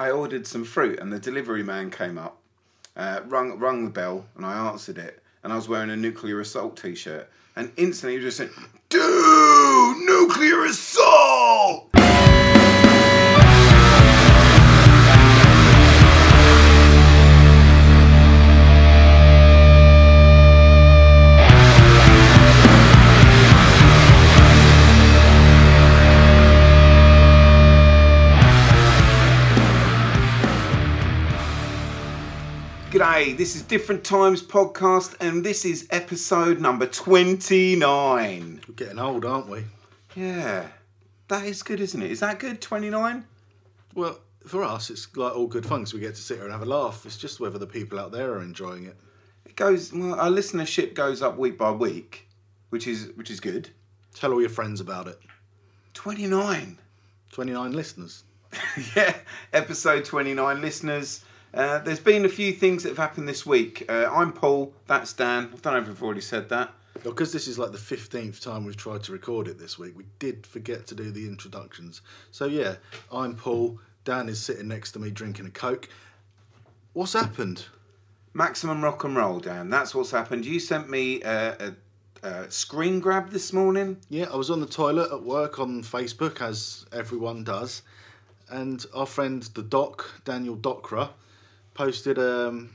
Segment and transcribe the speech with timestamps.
[0.00, 2.38] I ordered some fruit, and the delivery man came up,
[2.96, 6.40] uh, rung rung the bell, and I answered it, and I was wearing a nuclear
[6.40, 8.48] assault T-shirt, and instantly he just saying,
[8.88, 11.89] "Dude, nuclear assault!"
[33.40, 38.60] This is Different Times Podcast, and this is episode number 29.
[38.68, 39.64] We're getting old, aren't we?
[40.14, 40.68] Yeah,
[41.28, 42.10] that is good, isn't it?
[42.10, 43.24] Is that good, 29?
[43.94, 46.52] Well, for us, it's like all good fun 'cause we get to sit here and
[46.52, 47.06] have a laugh.
[47.06, 48.98] It's just whether the people out there are enjoying it.
[49.46, 52.28] It goes, well, our listenership goes up week by week,
[52.68, 53.70] which is which is good.
[54.14, 55.18] Tell all your friends about it.
[55.94, 56.76] 29.
[57.32, 58.22] 29 listeners.
[58.94, 59.16] yeah,
[59.54, 61.24] episode 29 listeners.
[61.52, 63.84] Uh, there's been a few things that have happened this week.
[63.88, 65.50] Uh, I'm Paul, that's Dan.
[65.52, 66.72] I don't know if I've already said that.
[67.02, 70.04] Because this is like the 15th time we've tried to record it this week, we
[70.18, 72.02] did forget to do the introductions.
[72.30, 72.76] So, yeah,
[73.10, 73.80] I'm Paul.
[74.04, 75.88] Dan is sitting next to me drinking a Coke.
[76.92, 77.66] What's happened?
[78.32, 79.70] Maximum rock and roll, Dan.
[79.70, 80.44] That's what's happened.
[80.46, 81.74] You sent me a,
[82.22, 83.96] a, a screen grab this morning.
[84.08, 87.82] Yeah, I was on the toilet at work on Facebook, as everyone does,
[88.48, 91.10] and our friend the Doc, Daniel Docra,
[91.74, 92.70] posted um,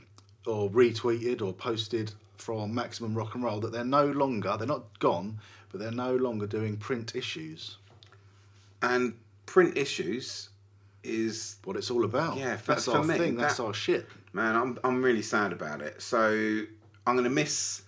[0.46, 4.98] or retweeted or posted from Maximum Rock and Roll that they're no longer, they're not
[4.98, 5.38] gone,
[5.70, 7.78] but they're no longer doing print issues.
[8.82, 9.14] And
[9.46, 10.50] print issues
[11.02, 12.36] is What it's all about.
[12.36, 13.36] Yeah, for- that's for our me, thing.
[13.36, 14.06] That's that- our shit.
[14.32, 16.02] man, I'm I'm really sad about it.
[16.02, 16.62] So
[17.06, 17.82] I'm gonna miss.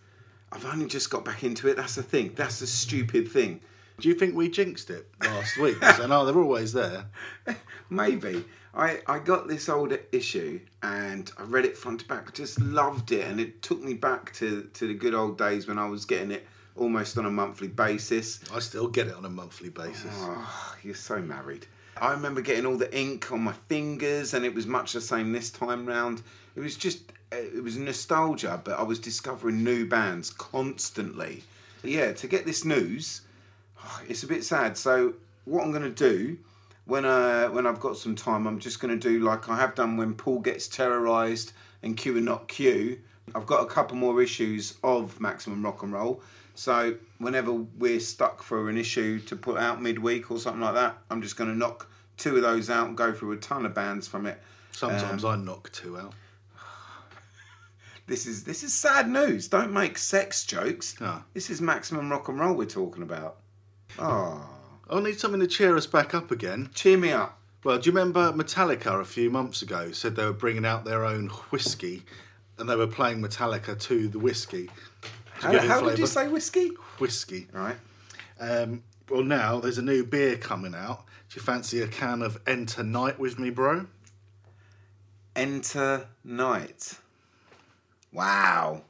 [0.51, 1.77] I've only just got back into it.
[1.77, 2.33] That's the thing.
[2.37, 3.61] That's the stupid thing.
[4.01, 5.77] Do you think we jinxed it last week?
[5.83, 7.07] Saying, oh, they're always there.
[7.91, 8.45] Maybe
[8.79, 12.29] I I got this older issue and I read it front to back.
[12.29, 15.67] I just loved it, and it took me back to to the good old days
[15.67, 18.41] when I was getting it almost on a monthly basis.
[18.55, 20.13] I still get it on a monthly basis.
[20.15, 21.67] Oh, you're so married.
[22.01, 25.33] I remember getting all the ink on my fingers, and it was much the same
[25.33, 26.23] this time round.
[26.55, 31.43] It was just, uh, it was nostalgia, but I was discovering new bands constantly.
[31.83, 33.23] Yeah, to get this news,
[33.83, 34.77] oh, it's a bit sad.
[34.77, 35.15] So
[35.45, 36.39] what I'm going to do
[36.89, 39.75] when uh, when I've got some time, I'm just going to do like I have
[39.77, 42.99] done when Paul gets terrorized and Q and not Q.
[43.35, 46.23] I've got a couple more issues of Maximum Rock and Roll.
[46.55, 50.99] So whenever we're stuck for an issue to put out midweek or something like that,
[51.11, 53.75] I'm just going to knock two of those out and go through a ton of
[53.75, 54.43] bands from it.
[54.73, 56.15] Sometimes Um, I knock two out.
[58.07, 59.49] This is this is sad news.
[59.49, 60.97] Don't make sex jokes.
[61.03, 61.25] Ah.
[61.35, 63.37] This is Maximum Rock and Roll we're talking about.
[63.99, 64.49] Oh,
[64.91, 66.71] I need something to cheer us back up again.
[66.75, 67.39] cheer me up.
[67.65, 71.05] Well, do you remember Metallica a few months ago said they were bringing out their
[71.05, 72.05] own whiskey
[72.57, 74.71] and they were playing Metallica to the whiskey?
[75.33, 76.69] How, how did you say whiskey?
[76.99, 77.49] Whiskey.
[77.53, 77.77] Right.
[78.41, 81.05] Um, well, now there's a new beer coming out.
[81.29, 83.87] Do you fancy a can of Enter Night with me, bro?
[85.37, 86.95] Enter Night.
[88.13, 88.83] Wow.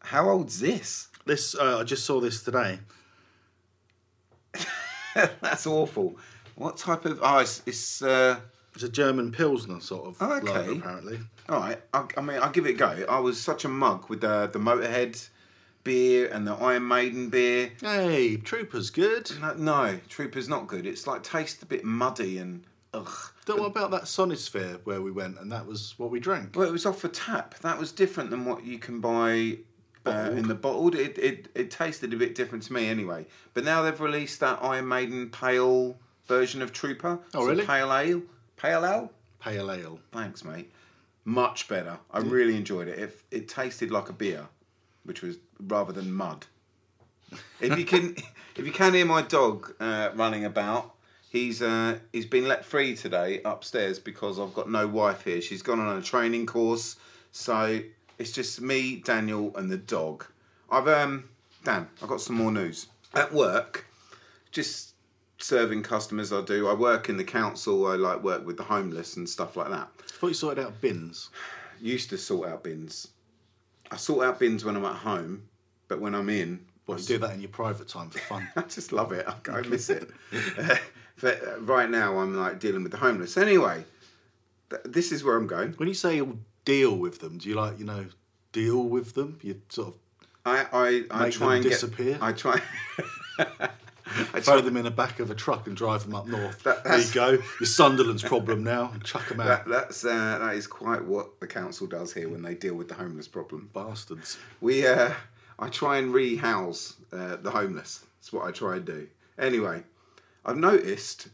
[0.00, 1.08] How old's this?
[1.24, 2.80] This uh, I just saw this today.
[5.40, 6.16] That's awful.
[6.54, 7.20] What type of?
[7.22, 8.40] Oh, it's, it's uh,
[8.74, 10.52] It's a German Pilsner sort of Oh, okay.
[10.52, 11.18] lager, apparently.
[11.48, 11.80] all right.
[11.94, 13.04] I, I mean, I'll give it a go.
[13.08, 15.28] I was such a mug with the the Motorhead
[15.84, 17.72] beer and the Iron Maiden beer.
[17.80, 19.30] Hey, Trooper's good.
[19.40, 20.84] No, no, Trooper's not good.
[20.86, 23.08] It's like tastes a bit muddy and ugh.
[23.44, 26.56] Don't know about that Sonisphere where we went and that was what we drank.
[26.56, 27.54] Well, it was off a tap.
[27.60, 29.58] That was different than what you can buy
[30.06, 30.94] uh, in the bottled.
[30.94, 33.26] It, it it tasted a bit different to me anyway.
[33.54, 35.96] But now they've released that Iron Maiden pale
[36.26, 37.20] version of Trooper.
[37.34, 37.64] Oh, really?
[37.64, 38.22] Pale ale.
[38.56, 39.10] Pale ale.
[39.40, 40.00] Pale ale.
[40.12, 40.70] Thanks, mate.
[41.24, 41.98] Much better.
[42.10, 42.98] I really enjoyed it.
[42.98, 44.48] It it tasted like a beer,
[45.04, 46.46] which was rather than mud.
[47.60, 48.16] If you can,
[48.56, 50.94] if you can hear my dog uh, running about,
[51.28, 55.40] he's uh, he's been let free today upstairs because I've got no wife here.
[55.40, 56.96] She's gone on a training course,
[57.32, 57.80] so
[58.18, 60.26] it's just me, Daniel, and the dog.
[60.70, 61.28] I've um
[61.64, 63.86] Dan, I've got some more news at work.
[64.52, 64.94] Just
[65.38, 66.68] serving customers, I do.
[66.68, 67.86] I work in the council.
[67.86, 70.80] I like work with the homeless and stuff like that I thought you sorted out
[70.80, 71.28] bins.
[71.80, 73.08] used to sort out bins.
[73.90, 75.48] I sort out bins when I'm at home,
[75.88, 78.48] but when I'm in, Well, you do that in your private time for fun.
[78.56, 79.26] I just love it.
[79.28, 80.08] I, I miss it.
[80.58, 80.76] Uh,
[81.20, 83.36] but uh, right now, I'm like dealing with the homeless.
[83.36, 83.84] Anyway,
[84.70, 85.72] th- this is where I'm going.
[85.74, 88.06] when you say you'll deal with them, do you like, you know,
[88.52, 89.38] deal with them?
[89.42, 89.94] You sort of
[90.44, 90.66] I
[91.10, 92.12] I, I try and disappear?
[92.12, 92.22] get.
[92.22, 92.60] I try.
[94.32, 96.62] I throw them in the back of a truck and drive them up north.
[96.62, 97.30] That- there you go.
[97.60, 98.92] Your Sunderland's problem now.
[99.02, 99.46] Chuck them out.
[99.46, 102.88] That, that's uh, that is quite what the council does here when they deal with
[102.88, 103.70] the homeless problem.
[103.74, 104.38] Bastards.
[104.60, 105.12] We, uh,
[105.58, 108.04] I try and rehouse uh, the homeless.
[108.18, 109.08] That's what I try and do.
[109.38, 109.82] Anyway,
[110.44, 111.28] I've noticed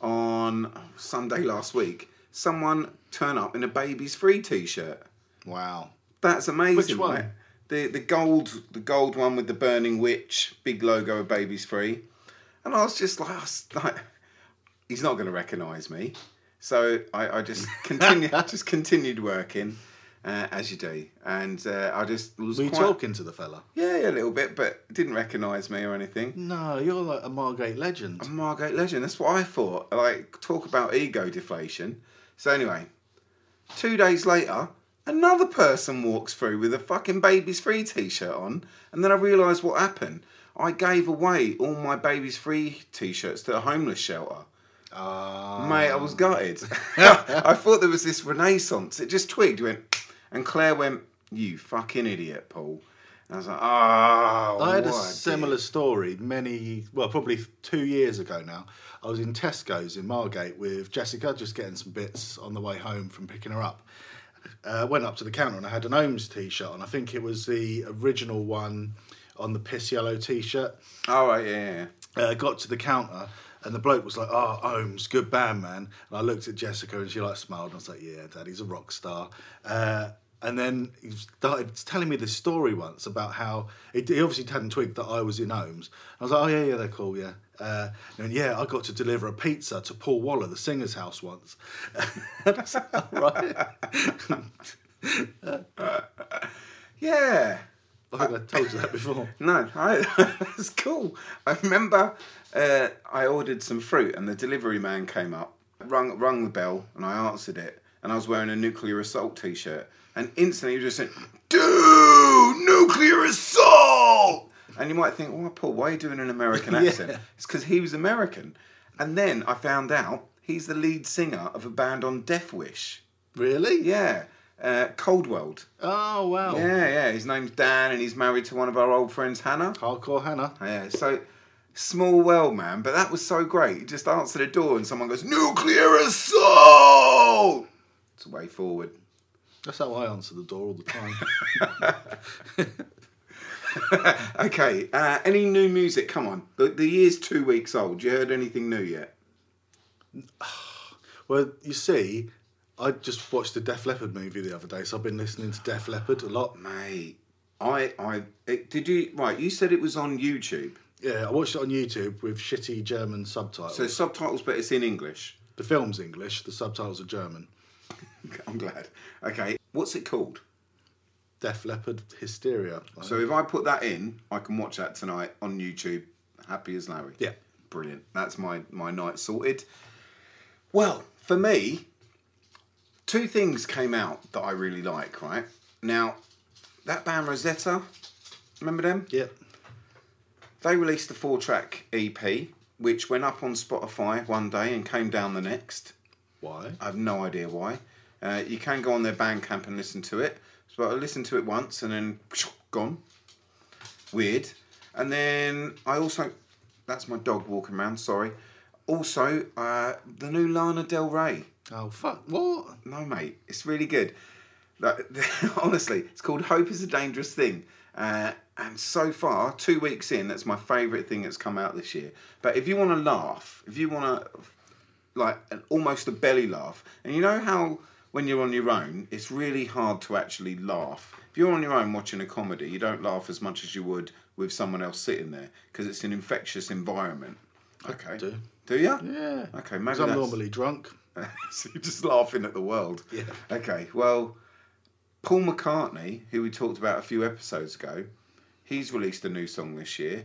[0.00, 5.02] on Sunday last week someone turn up in a baby's free T-shirt.
[5.46, 5.90] Wow.
[6.20, 6.76] That's amazing.
[6.76, 7.14] Which one?
[7.14, 7.24] right?
[7.68, 12.00] The the gold the gold one with the burning witch, big logo of baby's free,
[12.64, 13.96] and I was just like, I was like
[14.88, 16.14] he's not going to recognise me,
[16.58, 19.76] so I, I just continued just continued working.
[20.22, 23.62] Uh, as you do, and uh, I just was Were quite, talking to the fella?
[23.74, 26.34] yeah, yeah, a little bit, but didn't recognise me or anything.
[26.36, 28.20] No, you're like a Margate legend.
[28.24, 29.02] I'm Margate Legend.
[29.02, 29.90] That's what I thought.
[29.90, 32.02] Like talk about ego deflation.
[32.40, 32.86] So anyway,
[33.76, 34.70] two days later,
[35.04, 39.62] another person walks through with a fucking baby's free t-shirt on, and then I realised
[39.62, 40.22] what happened.
[40.56, 44.46] I gave away all my baby's free t-shirts to a homeless shelter.
[44.90, 45.66] Ah.
[45.68, 46.62] Mate, I was gutted.
[46.96, 49.00] I thought there was this renaissance.
[49.00, 52.80] It just twigged, went, and Claire went, "You fucking idiot, Paul."
[53.30, 57.84] And I was like, "Oh." I had a similar dick." story many, well, probably two
[57.84, 58.66] years ago now.
[59.04, 62.76] I was in Tesco's in Margate with Jessica, just getting some bits on the way
[62.76, 63.86] home from picking her up.
[64.64, 66.82] Uh, went up to the counter and I had an Ohms t-shirt on.
[66.82, 68.94] I think it was the original one
[69.36, 70.76] on the piss yellow t-shirt.
[71.06, 71.86] Oh right, yeah,
[72.16, 72.22] yeah.
[72.22, 73.28] Uh, got to the counter
[73.62, 76.98] and the bloke was like, "Oh, Ohms, good band, man." And I looked at Jessica
[77.00, 79.30] and she like smiled and I was like, "Yeah, Daddy's a rock star."
[79.64, 80.10] Uh,
[80.42, 84.70] and then he started telling me this story once about how he, he obviously hadn't
[84.70, 85.90] twigged that I was in Ohms.
[86.20, 88.92] I was like, "Oh yeah, yeah, they're cool, yeah." Uh, and yeah, I got to
[88.92, 91.56] deliver a pizza to Paul Waller, the singer's house once.
[92.46, 93.56] And I said, "Oh, right.
[97.00, 97.58] Yeah.
[98.12, 99.28] I think I told you that before.
[99.38, 100.04] No, I,
[100.40, 101.16] that's cool.
[101.46, 102.14] I remember
[102.52, 106.86] uh, I ordered some fruit and the delivery man came up, rung, rung the bell,
[106.94, 107.82] and I answered it.
[108.02, 109.88] And I was wearing a nuclear assault t shirt.
[110.20, 111.08] And instantly he just said,
[111.48, 114.50] Dude, nuclear assault!
[114.78, 116.82] And you might think, well, Paul, why are you doing an American Yeah.
[116.90, 117.18] accent?
[117.36, 118.54] It's because he was American.
[118.98, 122.98] And then I found out he's the lead singer of a band on Deathwish.
[123.34, 123.80] Really?
[123.80, 124.24] Yeah,
[124.62, 125.64] uh, Cold World.
[125.80, 126.54] Oh wow.
[126.54, 127.10] Yeah, yeah.
[127.12, 129.72] His name's Dan, and he's married to one of our old friends, Hannah.
[129.72, 130.52] Hardcore Hannah.
[130.60, 131.20] Yeah, so
[131.72, 132.82] small world, man.
[132.82, 133.78] But that was so great.
[133.80, 137.66] You just answer the door, and someone goes, "Nuclear assault."
[138.16, 138.90] It's a way forward.
[139.64, 142.66] That's how I answer the door all the time.
[144.38, 144.88] Okay.
[144.92, 146.08] Uh, any new music?
[146.08, 146.42] Come on.
[146.56, 148.02] The, the year's two weeks old.
[148.02, 149.14] You heard anything new yet?
[151.28, 152.30] Well, you see,
[152.76, 155.60] I just watched the Def Leppard movie the other day, so I've been listening to
[155.60, 156.58] Def Leppard a lot.
[156.58, 157.18] Mate,
[157.60, 159.38] I, I, it, did you right?
[159.38, 160.72] You said it was on YouTube.
[161.00, 163.76] Yeah, I watched it on YouTube with shitty German subtitles.
[163.76, 165.38] So subtitles, but it's in English.
[165.54, 167.46] the film's English, the subtitles are German.
[168.46, 168.88] I'm glad.
[169.22, 170.40] Okay, what's it called?
[171.40, 172.82] Def Leppard Hysteria.
[173.00, 176.04] So if I put that in, I can watch that tonight on YouTube.
[176.48, 177.14] Happy as Larry.
[177.18, 177.32] Yeah.
[177.70, 178.02] Brilliant.
[178.12, 179.64] That's my my night sorted.
[180.72, 181.86] Well, for me,
[183.06, 185.22] two things came out that I really like.
[185.22, 185.44] Right
[185.82, 186.16] now,
[186.84, 187.82] that band Rosetta,
[188.60, 189.06] remember them?
[189.10, 189.26] yeah.
[190.62, 192.48] They released a four-track EP,
[192.78, 195.94] which went up on Spotify one day and came down the next.
[196.40, 196.72] Why?
[196.80, 197.78] I have no idea why.
[198.22, 200.38] Uh, you can go on their Bandcamp and listen to it.
[200.74, 202.20] So I listened to it once and then
[202.70, 202.98] gone.
[204.12, 204.50] Weird.
[204.94, 206.32] And then I also,
[206.86, 207.98] that's my dog walking around.
[207.98, 208.32] Sorry.
[208.86, 211.44] Also, uh, the new Lana Del Rey.
[211.72, 212.24] Oh fuck!
[212.26, 212.84] What?
[212.84, 214.14] No, mate, it's really good.
[214.80, 214.98] Like,
[215.62, 217.64] honestly, it's called Hope is a Dangerous Thing.
[217.94, 221.94] Uh, and so far, two weeks in, that's my favourite thing that's come out this
[221.94, 222.12] year.
[222.42, 224.40] But if you want to laugh, if you want to,
[225.20, 227.78] like, an, almost a belly laugh, and you know how
[228.10, 231.14] when you're on your own, it's really hard to actually laugh.
[231.30, 233.84] If you're on your own watching a comedy, you don't laugh as much as you
[233.84, 237.38] would with someone else sitting there because it's an infectious environment.
[237.88, 238.18] Okay.
[238.18, 238.34] do.
[238.66, 238.98] Do you?
[239.04, 239.46] Yeah.
[239.54, 240.90] Okay, maybe I'm that's- normally drunk.
[241.50, 243.02] so you're just laughing at the world.
[243.12, 243.24] Yeah.
[243.50, 244.36] Okay, well,
[245.22, 248.06] Paul McCartney, who we talked about a few episodes ago,
[248.64, 250.24] he's released a new song this year,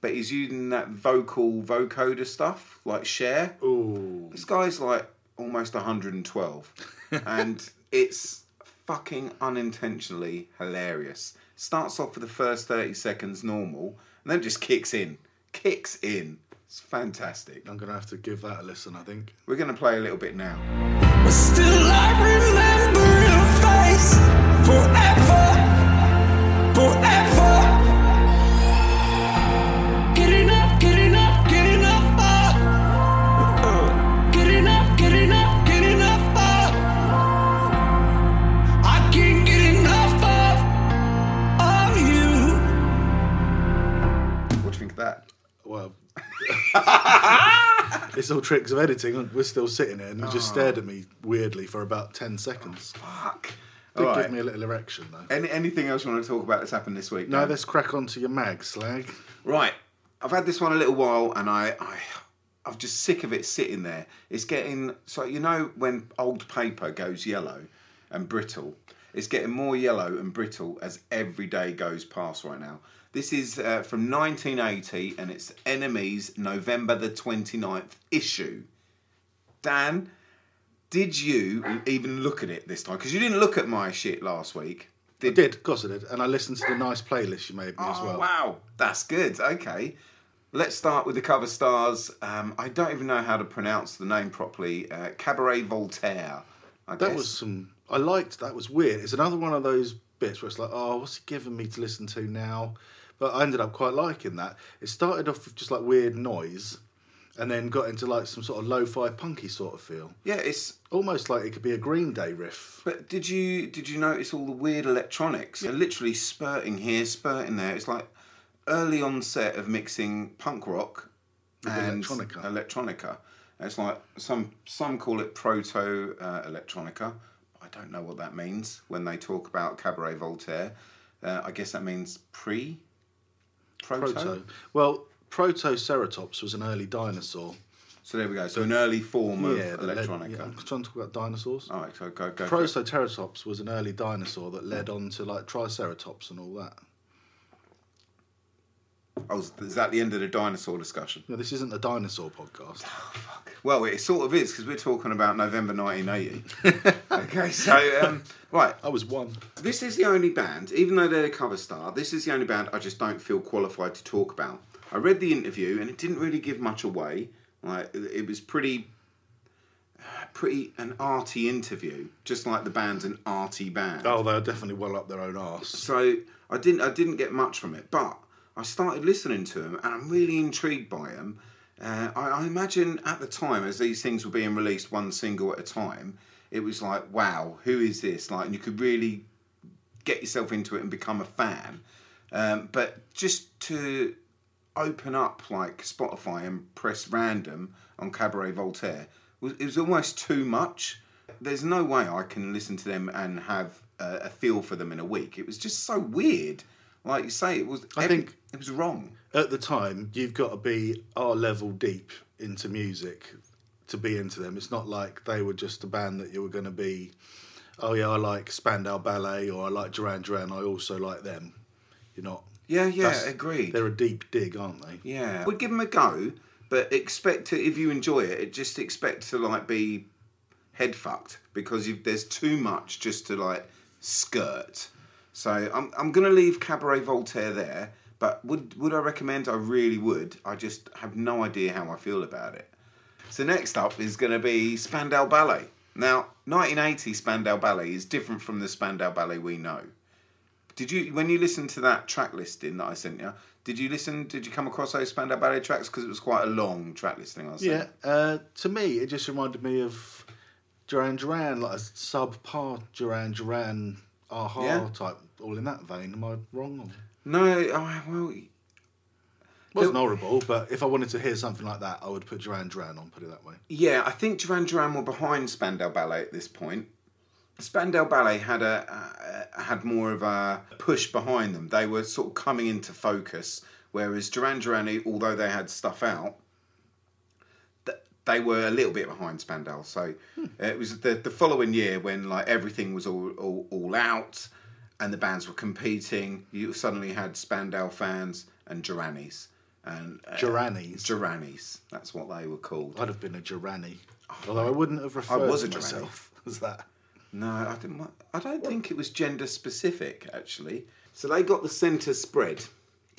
[0.00, 3.56] but he's using that vocal vocoder stuff, like Cher.
[3.62, 4.28] Ooh.
[4.32, 6.74] This guy's like almost 112,
[7.26, 8.44] and it's
[8.86, 11.36] fucking unintentionally hilarious.
[11.56, 15.18] Starts off for the first 30 seconds normal, and then just kicks in.
[15.52, 16.38] Kicks in.
[16.66, 17.68] It's fantastic.
[17.68, 18.94] I'm gonna have to give that a listen.
[18.94, 19.34] I think.
[19.46, 20.56] We're going to play a little bit now.
[21.24, 24.14] But still I remember your face
[24.64, 25.44] forever,
[26.74, 27.09] forever.
[48.20, 49.30] It's all tricks of editing.
[49.32, 50.30] We're still sitting here, and he Ah.
[50.30, 52.92] just stared at me weirdly for about ten seconds.
[52.92, 53.52] Fuck.
[53.96, 54.30] Did All give right.
[54.32, 55.34] me a little erection though.
[55.34, 57.30] Any, anything else you want to talk about that's happened this week?
[57.30, 57.48] No, Dan?
[57.48, 59.10] let's crack on to your mag slag.
[59.42, 59.72] Right.
[60.20, 61.96] I've had this one a little while and I, I
[62.66, 64.06] I'm just sick of it sitting there.
[64.28, 67.62] It's getting so you know when old paper goes yellow
[68.10, 68.76] and brittle,
[69.14, 72.80] it's getting more yellow and brittle as every day goes past right now.
[73.12, 78.62] This is uh, from 1980 and it's NME's November the 29th issue.
[79.62, 80.10] Dan,
[80.90, 82.96] did you even look at it this time?
[82.96, 84.90] Because you didn't look at my shit last week.
[85.22, 87.78] I did, of course I did, and I listened to the nice playlist you made
[87.78, 88.18] me as Oh well.
[88.20, 89.38] wow, that's good.
[89.38, 89.96] Okay,
[90.52, 92.10] let's start with the cover stars.
[92.22, 94.90] Um, I don't even know how to pronounce the name properly.
[94.90, 96.42] Uh, Cabaret Voltaire.
[96.88, 97.16] I That guess.
[97.18, 97.70] was some.
[97.90, 98.40] I liked.
[98.40, 99.00] That was weird.
[99.02, 101.80] It's another one of those bits where it's like, oh, what's he giving me to
[101.82, 102.74] listen to now?
[103.20, 104.56] But I ended up quite liking that.
[104.80, 106.78] It started off with just like weird noise,
[107.38, 110.34] and then got into like some sort of lo-fi punky sort of feel, yeah.
[110.34, 110.78] It's.
[110.90, 112.80] almost like it could be a Green Day riff.
[112.84, 115.60] But did you did you notice all the weird electronics?
[115.60, 117.76] They're literally spurting here, spurting there.
[117.76, 118.08] It's like
[118.66, 121.10] early onset of mixing punk rock
[121.64, 122.42] With and electronica.
[122.42, 123.16] electronica.
[123.60, 127.12] It's like some some call it proto uh, electronica.
[127.62, 130.72] I don't know what that means when they talk about Cabaret Voltaire.
[131.22, 132.78] Uh, I guess that means pre.
[133.82, 134.12] Proto?
[134.12, 134.42] Proto.
[134.72, 137.54] Well, Protoceratops was an early dinosaur.
[138.02, 138.48] So there we go.
[138.48, 140.30] So an early form of led- electronica.
[140.32, 141.68] yeah, uh, I'm trying to talk about dinosaurs.
[141.70, 142.48] All right, so go go.
[142.48, 146.74] Protoceratops was an early dinosaur that led on to like Triceratops and all that.
[149.28, 151.24] Oh, is that the end of the dinosaur discussion?
[151.28, 152.84] No, this isn't a dinosaur podcast.
[153.62, 156.94] Well, it sort of is because we're talking about November 1980.
[157.10, 159.36] okay, so um, right, I was one.
[159.56, 161.92] this is the only band, even though they're a cover star.
[161.92, 164.62] This is the only band I just don't feel qualified to talk about.
[164.92, 167.28] I read the interview and it didn't really give much away.
[167.62, 168.88] Like it it was pretty,
[170.32, 174.06] pretty an arty interview, just like the band's an arty band.
[174.06, 175.68] Oh, they're definitely well up their own arse.
[175.68, 176.16] So
[176.48, 178.16] I didn't I didn't get much from it, but
[178.56, 181.38] I started listening to them and I'm really intrigued by them.
[181.80, 185.52] Uh, I, I imagine at the time, as these things were being released one single
[185.52, 186.18] at a time,
[186.50, 188.30] it was like, wow, who is this?
[188.30, 189.24] Like, and you could really
[190.04, 191.80] get yourself into it and become a fan.
[192.32, 194.14] Um, but just to
[194.76, 199.08] open up like Spotify and press random on Cabaret Voltaire
[199.42, 201.00] it was almost too much.
[201.40, 204.92] There's no way I can listen to them and have a, a feel for them
[204.92, 205.38] in a week.
[205.38, 206.64] It was just so weird.
[207.04, 207.86] Like you say, it was.
[207.96, 209.16] I every- think- it was wrong.
[209.32, 213.34] At the time, you've got to be our level deep into music
[213.86, 214.56] to be into them.
[214.56, 217.12] It's not like they were just a band that you were going to be.
[217.78, 220.50] Oh yeah, I like Spandau Ballet or I like Duran Duran.
[220.52, 221.54] I also like them.
[222.16, 222.42] You're not.
[222.66, 223.72] Yeah, yeah, that's- agreed.
[223.72, 224.98] They're a deep dig, aren't they?
[225.02, 226.32] Yeah, we'd give them a go,
[226.68, 230.06] but expect to if you enjoy it, it just expect to like be
[230.72, 233.68] head fucked because there's too much just to like
[234.00, 234.88] skirt.
[235.32, 239.48] So I'm I'm gonna leave Cabaret Voltaire there, but would would I recommend?
[239.48, 240.36] I really would.
[240.44, 242.68] I just have no idea how I feel about it.
[243.30, 245.66] So next up is going to be Spandau Ballet.
[245.94, 249.82] Now, 1980 Spandau Ballet is different from the Spandau Ballet we know.
[250.74, 253.32] Did you, when you listened to that track listing that I sent you,
[253.62, 254.26] did you listen?
[254.26, 255.88] Did you come across those Spandau Ballet tracks?
[255.88, 257.48] Because it was quite a long track listing.
[257.48, 257.86] I was Yeah.
[258.02, 260.24] Uh, to me, it just reminded me of
[260.88, 263.98] Duran Duran, like a subpar Duran Duran,
[264.30, 264.88] aha Yeah.
[264.94, 266.12] type, all in that vein.
[266.14, 266.92] Am I wrong?
[267.24, 268.44] No, oh, well, It
[269.74, 272.68] wasn't horrible, but if I wanted to hear something like that, I would put Duran
[272.68, 273.10] Duran on.
[273.10, 273.54] Put it that way.
[273.68, 276.88] yeah, I think Duran Duran were behind Spandau Ballet at this point.
[277.60, 281.68] Spandau Ballet had a uh, had more of a push behind them.
[281.68, 283.60] They were sort of coming into focus,
[283.92, 286.36] whereas Duran Duran, although they had stuff out,
[288.24, 289.82] they were a little bit behind Spandau.
[289.82, 293.94] So uh, it was the the following year when like everything was all all, all
[293.94, 294.48] out,
[294.98, 296.46] and the bands were competing.
[296.50, 299.48] You suddenly had Spandau fans and Duranis.
[299.84, 300.36] And uh?
[300.36, 301.78] Duranis.
[301.90, 302.96] That's what they were called.
[303.00, 303.96] I'd have been a Durrani,
[304.46, 305.74] although I wouldn't have referred I was to a Durrani.
[305.74, 306.86] myself as that.
[307.32, 308.10] No, I didn't.
[308.34, 310.84] I don't think it was gender specific actually.
[311.12, 312.64] So they got the centre spread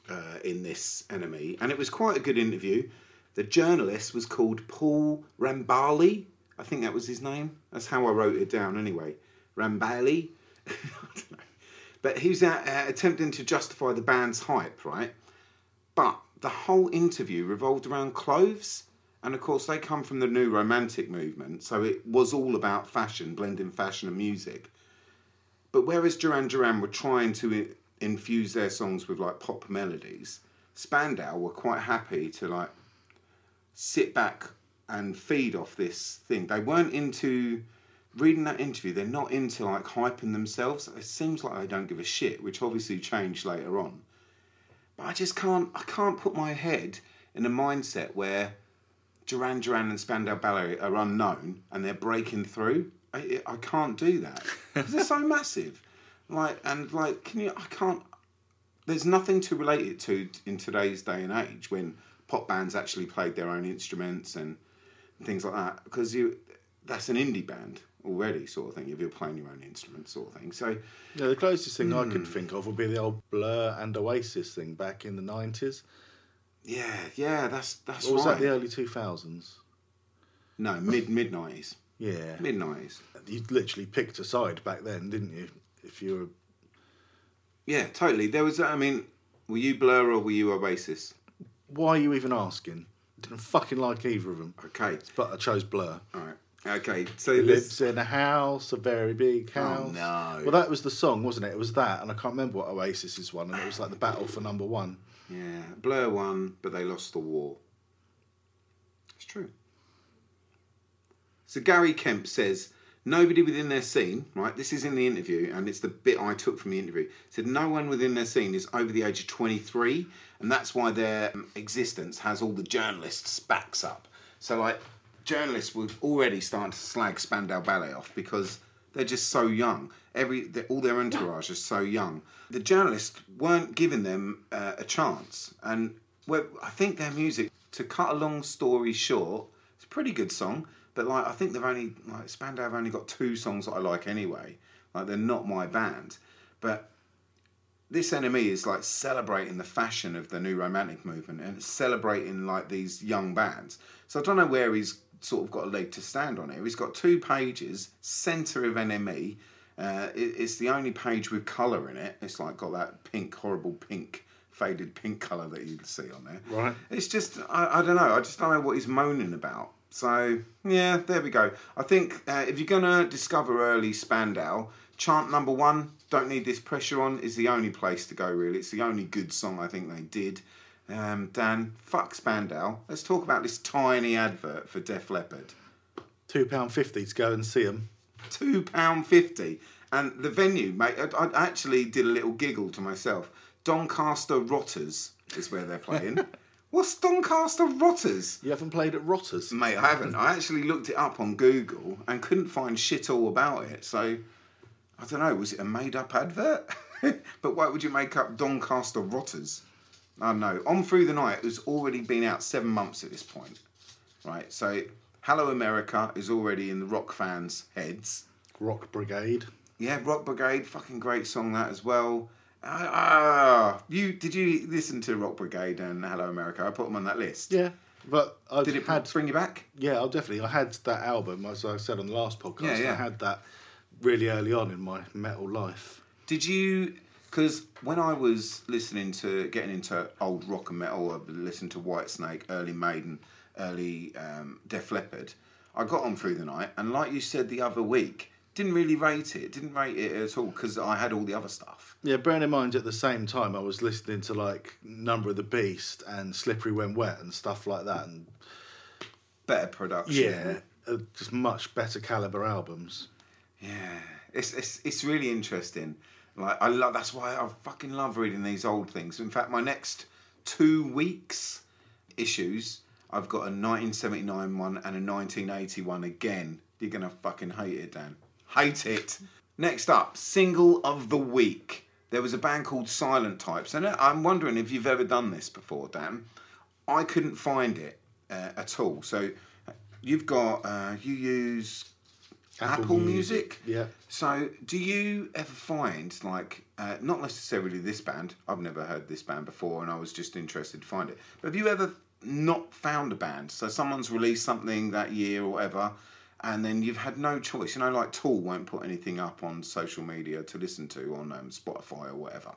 [0.10, 2.89] uh, in this NME, and it was quite a good interview.
[3.36, 6.26] The journalist was called Paul Rambali.
[6.58, 7.58] I think that was his name.
[7.72, 9.16] That's how I wrote it down anyway.
[9.58, 10.30] Rambali.
[12.02, 15.14] But he was uh, uh, attempting to justify the band's hype, right?
[15.94, 18.84] But the whole interview revolved around clothes.
[19.24, 22.90] And of course, they come from the new romantic movement, so it was all about
[22.90, 24.72] fashion, blending fashion and music.
[25.72, 30.40] But whereas Duran Duran were trying to infuse their songs with like pop melodies,
[30.74, 32.72] Spandau were quite happy to like
[33.74, 34.50] sit back
[34.90, 36.48] and feed off this thing.
[36.48, 37.63] They weren't into
[38.16, 38.94] reading that interview.
[38.94, 40.88] They're not into like hyping themselves.
[40.88, 44.01] It seems like they don't give a shit, which obviously changed later on.
[44.98, 45.70] But I just can't.
[45.74, 47.00] I can't put my head
[47.34, 48.56] in a mindset where
[49.25, 52.92] Duran Duran and Spandau Ballet are unknown and they're breaking through.
[53.13, 55.82] I, I can't do that 'Cause they're so massive.
[56.30, 57.54] Like and like, can you?
[57.56, 58.04] I can't.
[58.86, 61.96] There's nothing to relate it to in today's day and age when
[62.32, 64.56] pop bands actually played their own instruments and
[65.22, 65.84] things like that.
[65.84, 66.38] Because you,
[66.86, 68.90] that's an indie band already, sort of thing.
[68.90, 70.54] If you're playing your own instruments, sort of thing.
[70.54, 70.78] So
[71.16, 72.34] Yeah, the closest thing I could hmm.
[72.34, 75.84] think of would be the old Blur and Oasis thing back in the nineties.
[76.64, 78.38] yeah, yeah, that's that's Or was right.
[78.38, 79.58] that the early two thousands?
[80.58, 83.02] no, mid mid nineties, Yeah, mid nineties.
[83.28, 85.50] you literally picked a side back then, didn't you?
[85.84, 86.28] If you were
[87.66, 88.28] Yeah, totally.
[88.28, 88.60] There was.
[88.60, 89.06] I mean,
[89.50, 91.14] were you Blur or were you Oasis?
[91.74, 92.86] Why are you even asking?
[93.18, 94.54] I didn't fucking like either of them.
[94.66, 96.00] Okay, But I chose Blur.
[96.13, 96.36] all right.
[96.63, 97.48] Okay, so He this.
[97.48, 99.80] lives in a house, a very big house.
[99.80, 100.38] Oh, house.
[100.40, 100.51] no.
[100.51, 101.54] Well, that was the song, wasn't it?
[101.54, 103.96] It was that, and I can't remember what Oasis's one, and it was like the
[103.96, 104.98] battle for number one.
[105.30, 107.56] Yeah, Blur won, but they lost the war.
[109.16, 109.50] It's true.
[111.48, 112.74] So Gary Kemp says
[113.06, 114.56] nobody within their scene, right?
[114.56, 117.10] This is in the interview, and it's the bit I took from the interview.
[117.30, 120.08] Said no one within their scene is over the age of twenty three,
[120.41, 124.07] and that's why their um, existence has all the journalists' backs up.
[124.39, 124.79] So like,
[125.24, 128.60] journalists were already starting to slag Spandau Ballet off because
[128.93, 129.91] they're just so young.
[130.13, 132.21] Every all their entourage is so young.
[132.50, 135.95] The journalists weren't giving them uh, a chance, and
[136.29, 137.51] I think their music.
[137.74, 139.45] To cut a long story short,
[139.77, 142.89] it's a pretty good song, but like I think they've only like Spandau have only
[142.89, 144.57] got two songs that I like anyway.
[144.93, 146.17] Like they're not my band,
[146.60, 146.90] but
[147.91, 152.69] this NME is like celebrating the fashion of the new romantic movement and celebrating like
[152.69, 153.77] these young bands.
[154.08, 156.63] So I don't know where he's sort of got a leg to stand on here.
[156.63, 159.36] He's got two pages, centre of NME.
[159.77, 162.15] Uh, it, it's the only page with colour in it.
[162.21, 166.23] It's like got that pink, horrible pink, faded pink colour that you can see on
[166.23, 166.41] there.
[166.49, 166.75] Right.
[166.89, 168.13] It's just I, I don't know.
[168.13, 169.71] I just don't know what he's moaning about.
[169.89, 171.51] So yeah, there we go.
[171.75, 174.69] I think uh, if you're gonna discover early Spandau,
[175.02, 178.32] chant number one, "Don't Need This Pressure On" is the only place to go.
[178.32, 180.42] Really, it's the only good song I think they did.
[180.88, 182.78] Um, Dan, fuck Spandau.
[182.88, 185.54] Let's talk about this tiny advert for Def Leppard.
[186.28, 187.90] Two pound fifty to go and see them.
[188.30, 189.60] Two pound fifty,
[189.92, 190.96] and the venue, mate.
[191.00, 193.32] I, I actually did a little giggle to myself.
[193.64, 196.20] Doncaster Rotters is where they're playing.
[196.70, 198.38] What's Doncaster Rotters?
[198.44, 199.52] You haven't played at Rotters.
[199.52, 200.14] Mate, I haven't.
[200.14, 203.84] I actually looked it up on Google and couldn't find shit all about it.
[203.84, 204.20] So,
[205.02, 205.36] I don't know.
[205.36, 206.70] Was it a made up advert?
[207.42, 209.64] but why would you make up Doncaster Rotters?
[210.20, 210.62] I don't know.
[210.68, 213.60] On Through the Night has already been out seven months at this point.
[214.24, 214.52] Right?
[214.54, 214.84] So,
[215.22, 218.26] Hello America is already in the rock fans' heads.
[218.60, 219.46] Rock Brigade.
[219.80, 222.30] Yeah, Rock Brigade, fucking great song that as well.
[222.64, 226.64] Ah, you did you listen to Rock Brigade and Hello America?
[226.64, 227.52] I put them on that list.
[227.52, 227.70] Yeah,
[228.08, 229.66] but I Did it had bring you back?
[229.78, 232.62] yeah, I definitely I had that album as I said on the last podcast.
[232.62, 232.92] Yeah, yeah.
[232.92, 233.42] I had that
[234.02, 236.02] really early on in my metal life.
[236.28, 236.96] Did you?
[237.30, 241.80] Because when I was listening to getting into old rock and metal, I listened to
[241.80, 243.20] Whitesnake, early Maiden,
[243.58, 245.34] early um, Def Leppard.
[245.74, 248.98] I got on through the night, and like you said the other week, didn't really
[248.98, 249.54] rate it.
[249.54, 251.96] Didn't rate it at all because I had all the other stuff.
[252.04, 255.38] Yeah, bearing in mind at the same time I was listening to like Number of
[255.38, 258.26] the Beast and Slippery When Wet and stuff like that, and
[259.48, 260.24] Better production.
[260.24, 263.08] yeah, uh, just much better caliber albums.
[263.62, 264.00] Yeah,
[264.34, 265.95] it's it's it's really interesting.
[266.36, 269.19] Like I love that's why I fucking love reading these old things.
[269.19, 270.06] In fact, my next
[270.45, 271.62] two weeks
[272.17, 276.60] issues, I've got a 1979 one and a 1981 again.
[276.80, 278.15] You're gonna fucking hate it, Dan.
[278.50, 279.19] Hate it.
[279.58, 281.88] Next up, single of the week.
[282.10, 285.50] There was a band called Silent Types, and I'm wondering if you've ever done this
[285.50, 286.26] before, Dan.
[286.88, 289.02] I couldn't find it uh, at all.
[289.02, 289.30] So
[290.02, 291.86] you've got uh, you use
[292.62, 293.62] Apple Apple, Music, Music.
[293.65, 293.86] yeah.
[294.08, 298.36] So, do you ever find like uh, not necessarily this band?
[298.47, 301.17] I've never heard this band before, and I was just interested to find it.
[301.41, 301.93] But have you ever
[302.24, 303.52] not found a band?
[303.52, 305.91] So someone's released something that year or whatever,
[306.41, 307.76] and then you've had no choice.
[307.76, 311.32] You know, like Tool won't put anything up on social media to listen to on
[311.32, 312.52] um, Spotify or whatever.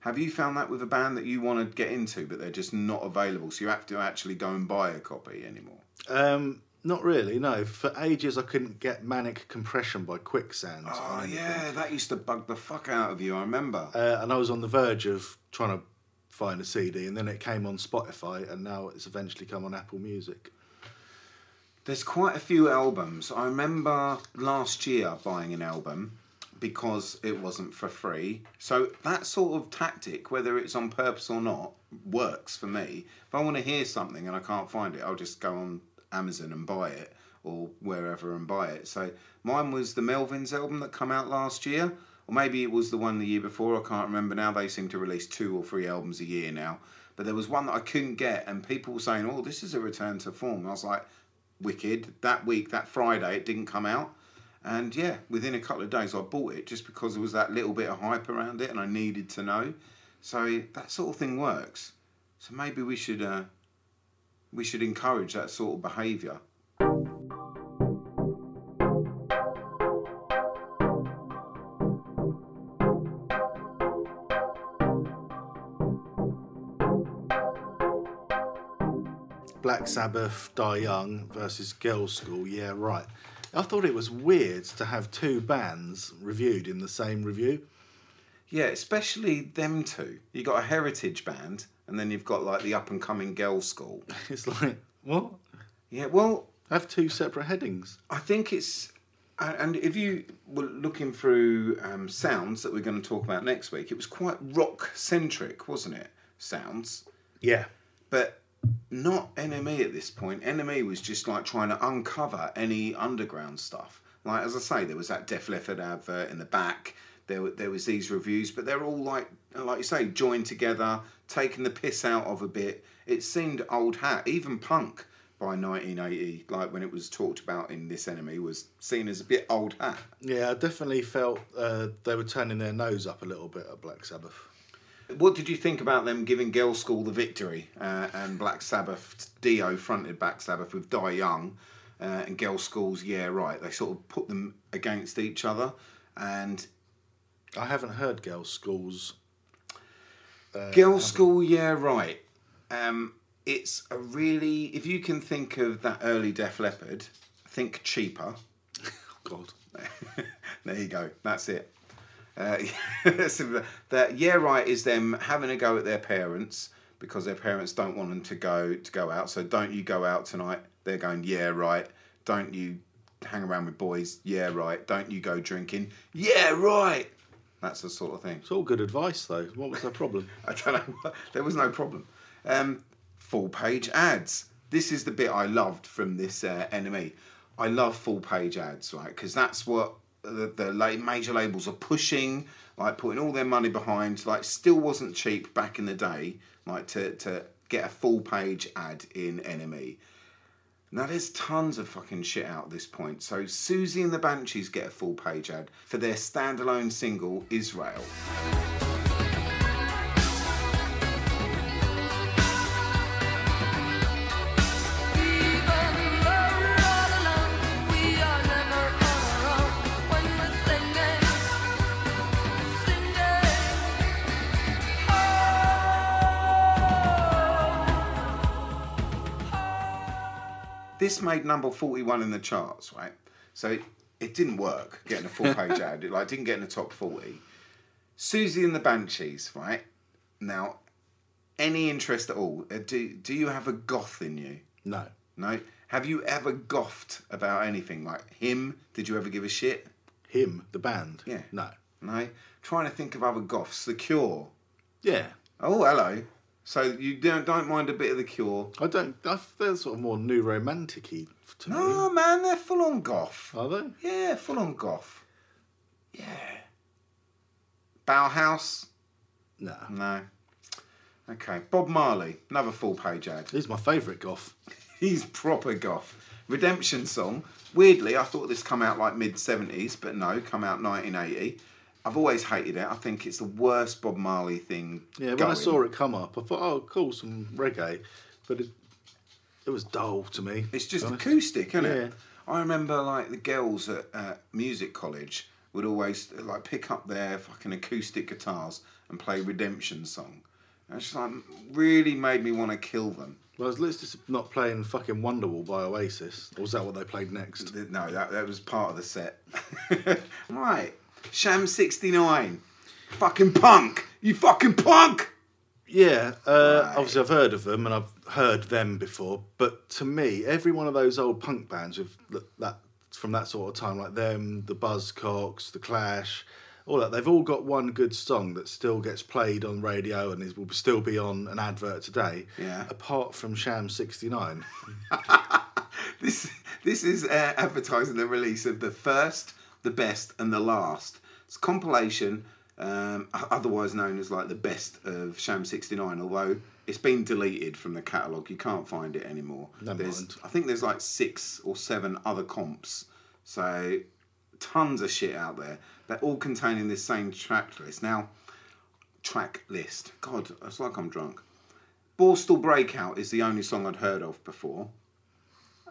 [0.00, 2.50] Have you found that with a band that you want to get into, but they're
[2.50, 5.78] just not available, so you have to actually go and buy a copy anymore?
[6.08, 7.38] Um, not really.
[7.38, 10.86] No, for ages I couldn't get Manic Compression by Quicksand.
[10.88, 13.36] Oh yeah, that used to bug the fuck out of you.
[13.36, 13.88] I remember.
[13.94, 15.84] Uh, and I was on the verge of trying to
[16.28, 19.74] find a CD, and then it came on Spotify, and now it's eventually come on
[19.74, 20.52] Apple Music.
[21.84, 23.32] There's quite a few albums.
[23.32, 26.18] I remember last year buying an album
[26.60, 28.42] because it wasn't for free.
[28.58, 31.72] So that sort of tactic, whether it's on purpose or not,
[32.04, 33.06] works for me.
[33.26, 35.80] If I want to hear something and I can't find it, I'll just go on
[36.12, 37.12] Amazon and buy it
[37.44, 38.88] or wherever and buy it.
[38.88, 39.10] So
[39.42, 41.92] mine was the Melvins album that come out last year,
[42.26, 43.76] or maybe it was the one the year before.
[43.76, 44.52] I can't remember now.
[44.52, 46.78] They seem to release two or three albums a year now.
[47.16, 49.74] But there was one that I couldn't get, and people were saying, "Oh, this is
[49.74, 51.04] a return to form." I was like,
[51.60, 54.14] "Wicked!" That week, that Friday, it didn't come out,
[54.62, 57.52] and yeah, within a couple of days, I bought it just because there was that
[57.52, 59.74] little bit of hype around it, and I needed to know.
[60.20, 61.92] So that sort of thing works.
[62.38, 63.44] So maybe we should uh,
[64.52, 66.40] we should encourage that sort of behaviour.
[79.60, 82.50] Black Sabbath, Die Young versus Girlschool.
[82.50, 83.04] Yeah, right.
[83.52, 87.66] I thought it was weird to have two bands reviewed in the same review.
[88.48, 90.20] Yeah, especially them two.
[90.32, 94.02] You got a heritage band, and then you've got like the up and coming Girlschool.
[94.28, 95.32] It's like, what?
[95.90, 97.98] Yeah, well, Have two separate headings.
[98.10, 98.92] I think it's.
[99.40, 103.70] And if you were looking through um, sounds that we're going to talk about next
[103.70, 106.08] week, it was quite rock centric, wasn't it?
[106.38, 107.04] Sounds.
[107.40, 107.66] Yeah.
[108.10, 108.40] But
[108.90, 110.42] not NME at this point.
[110.42, 114.02] NME was just like trying to uncover any underground stuff.
[114.24, 116.94] Like as I say, there was that Def Leppard advert in the back.
[117.28, 121.64] There, there was these reviews, but they're all like, like you say, joined together, taking
[121.64, 122.84] the piss out of a bit.
[123.06, 124.26] It seemed old hat.
[124.26, 125.06] Even punk
[125.38, 129.24] by 1980, like when it was talked about in this NME, was seen as a
[129.24, 129.98] bit old hat.
[130.20, 133.80] Yeah, I definitely felt uh, they were turning their nose up a little bit at
[133.80, 134.34] Black Sabbath.
[135.16, 139.76] What did you think about them giving Girlschool the victory uh, and Black Sabbath, Dio
[139.76, 141.56] fronted Black Sabbath with Die Young
[142.00, 143.62] uh, and Girlschool's Yeah Right?
[143.62, 145.72] They sort of put them against each other
[146.14, 146.66] and
[147.56, 149.14] I haven't heard Girlschool's.
[150.72, 152.20] Girlschool Yeah Right.
[152.70, 153.14] Um,
[153.46, 157.06] it's a really, if you can think of that early Def Leppard,
[157.48, 158.34] think cheaper.
[159.24, 159.52] God.
[160.64, 161.10] there you go.
[161.22, 161.72] That's it.
[162.36, 162.58] Uh,
[163.04, 167.96] that yeah, right is them having a go at their parents because their parents don't
[167.96, 169.30] want them to go to go out.
[169.30, 170.60] So don't you go out tonight?
[170.84, 171.86] They're going yeah, right.
[172.24, 172.78] Don't you
[173.24, 174.20] hang around with boys?
[174.24, 174.86] Yeah, right.
[174.86, 175.92] Don't you go drinking?
[176.12, 177.10] Yeah, right.
[177.60, 178.38] That's the sort of thing.
[178.40, 179.44] It's all good advice, though.
[179.56, 180.28] What was the problem?
[180.46, 181.12] I don't know.
[181.32, 182.06] There was no problem.
[182.44, 182.84] Um,
[183.18, 184.46] full page ads.
[184.70, 187.12] This is the bit I loved from this uh, NME.
[187.58, 189.08] I love full page ads, right?
[189.08, 193.68] Because that's what the, the la- major labels are pushing, like putting all their money
[193.68, 194.24] behind.
[194.24, 198.68] Like, still wasn't cheap back in the day, like to, to get a full page
[198.76, 199.96] ad in NME.
[200.90, 203.22] Now there's tons of fucking shit out at this point.
[203.22, 208.04] So Siouxsie and the Banshees get a full page ad for their standalone single Israel.
[231.08, 233.14] This made number 41 in the charts, right?
[233.54, 233.82] So it,
[234.20, 236.04] it didn't work getting a full page ad.
[236.04, 237.40] It like didn't get in the top 40.
[238.18, 239.84] Siouxsie and the Banshees, right?
[240.38, 240.80] Now,
[241.58, 242.66] any interest at all?
[242.70, 244.60] Uh, Do, do you have a goth in you?
[244.84, 245.06] No.
[245.34, 245.60] No?
[245.86, 248.04] Have you ever goffed about anything?
[248.04, 248.78] Like him?
[248.92, 249.86] Did you ever give a shit?
[250.28, 251.22] Him, the band?
[251.24, 251.40] Yeah.
[251.52, 251.70] No.
[252.02, 252.28] No?
[252.60, 253.86] Trying to think of other goths.
[253.86, 254.48] The Cure.
[255.00, 255.28] Yeah.
[255.58, 256.24] Oh, hello.
[256.68, 258.70] So you don't, don't mind a bit of The Cure?
[258.78, 259.16] I don't.
[259.24, 261.26] I, they're sort of more new romantic y
[261.60, 261.76] to me.
[261.76, 263.54] No, man, they're full on goth.
[263.56, 263.84] Are they?
[264.02, 265.24] Yeah, full on goth.
[266.12, 266.26] Yeah.
[268.06, 268.84] Bauhaus?
[269.58, 269.78] No.
[269.88, 270.20] No.
[271.30, 271.62] Okay.
[271.70, 273.48] Bob Marley, another full page ad.
[273.48, 274.54] He's my favourite goth.
[275.00, 276.14] He's proper goth.
[276.48, 277.44] Redemption song.
[277.72, 281.60] Weirdly, I thought this come out like mid 70s, but no, come out 1980.
[282.04, 282.86] I've always hated it.
[282.86, 285.02] I think it's the worst Bob Marley thing.
[285.18, 285.50] Yeah, when going.
[285.50, 288.02] I saw it come up, I thought, oh, cool, some reggae.
[288.46, 288.68] But it,
[289.66, 290.66] it was dull to me.
[290.72, 291.26] It's just to be honest.
[291.26, 292.12] acoustic, isn't it?
[292.46, 297.38] I remember like the girls at uh, music college would always like pick up their
[297.38, 298.80] fucking acoustic guitars
[299.10, 300.42] and play Redemption song.
[300.88, 301.32] And it's just like
[301.72, 303.36] really made me want to kill them.
[303.58, 306.50] Well, at least it's not playing fucking Wonderwall by Oasis.
[306.56, 307.74] Or was that what they played next?
[307.74, 309.40] No, that, that was part of the set.
[310.48, 310.94] right.
[311.30, 312.60] Sham 69.
[313.10, 314.06] Fucking punk.
[314.20, 315.32] You fucking punk.
[315.86, 316.96] Yeah, uh, Right.
[316.96, 320.86] obviously I've heard of them and I've heard them before, but to me, every one
[320.86, 322.14] of those old punk bands with
[322.58, 322.80] that
[323.14, 326.44] from that sort of time, like them, the Buzzcocks, the Clash,
[326.84, 330.42] all that, they've all got one good song that still gets played on radio and
[330.42, 332.46] is, will still be on an advert today.
[332.58, 332.84] Yeah.
[332.90, 334.64] Apart from Sham sixty nine.
[336.20, 336.50] This
[336.84, 341.18] this is uh, advertising the release of the first, the best, and the last.
[341.46, 342.44] It's a compilation,
[342.76, 346.20] um, otherwise known as like the best of Sham '69.
[346.20, 349.68] Although it's been deleted from the catalogue, you can't find it anymore.
[349.80, 350.36] There's, mind.
[350.44, 353.06] I think there's like six or seven other comps.
[353.44, 354.00] So
[354.60, 355.78] tons of shit out there.
[356.06, 358.02] They're all containing this same track list.
[358.02, 358.30] Now,
[359.22, 360.12] track list.
[360.20, 361.40] God, it's like I'm drunk.
[362.18, 364.88] Borstal Breakout is the only song I'd heard of before.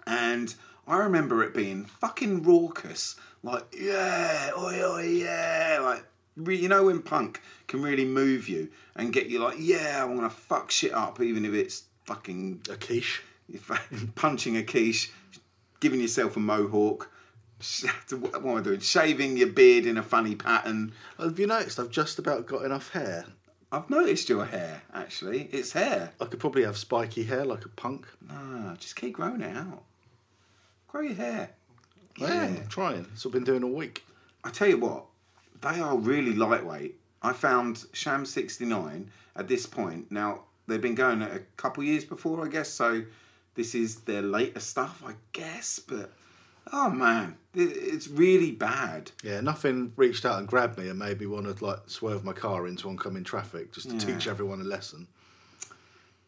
[0.06, 0.54] And
[0.88, 3.16] I remember it being fucking raucous.
[3.44, 5.80] Like, yeah, oi, oi, yeah.
[5.82, 6.06] Like,
[6.38, 10.16] re- you know when punk can really move you and get you like, yeah, I'm
[10.16, 13.22] gonna fuck shit up, even if it's fucking A quiche.
[14.16, 15.12] punching a quiche,
[15.80, 17.12] giving yourself a mohawk.
[18.12, 18.80] What am I doing?
[18.80, 20.94] Shaving your beard in a funny pattern.
[21.18, 23.26] Have you noticed I've just about got enough hair?
[23.72, 25.50] I've noticed your hair, actually.
[25.52, 26.14] It's hair.
[26.22, 28.08] I could probably have spiky hair like a punk.
[28.30, 29.84] Ah, just keep growing it out.
[30.98, 31.50] Grow your hair.
[32.20, 33.04] Am I'm trying.
[33.04, 34.04] That's what I've been doing all week.
[34.44, 35.06] I tell you what,
[35.62, 36.96] they are really lightweight.
[37.22, 40.12] I found Sham 69 at this point.
[40.12, 43.04] Now, they've been going a couple years before, I guess, so
[43.54, 46.12] this is their later stuff, I guess, but
[46.74, 49.12] oh man, it's really bad.
[49.24, 52.34] Yeah, nothing reached out and grabbed me and made me want to like swerve my
[52.34, 54.16] car into oncoming traffic just to Yeah.
[54.16, 55.06] teach everyone a lesson.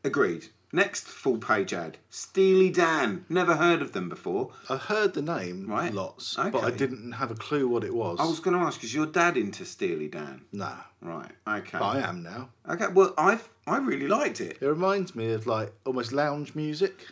[0.04, 0.50] Agreed.
[0.72, 3.26] Next full page ad Steely Dan.
[3.28, 4.52] Never heard of them before.
[4.70, 5.92] I heard the name Right.
[5.92, 6.78] lots, but I Okay.
[6.78, 8.20] didn't have a clue what it was.
[8.20, 10.42] I was going to ask, is your dad into Steely Dan?
[10.52, 11.80] Nah, Right, okay.
[11.80, 12.50] but I am now.
[12.70, 14.58] Okay, well, I've, I really liked it.
[14.62, 17.08] It reminds me of like almost lounge music.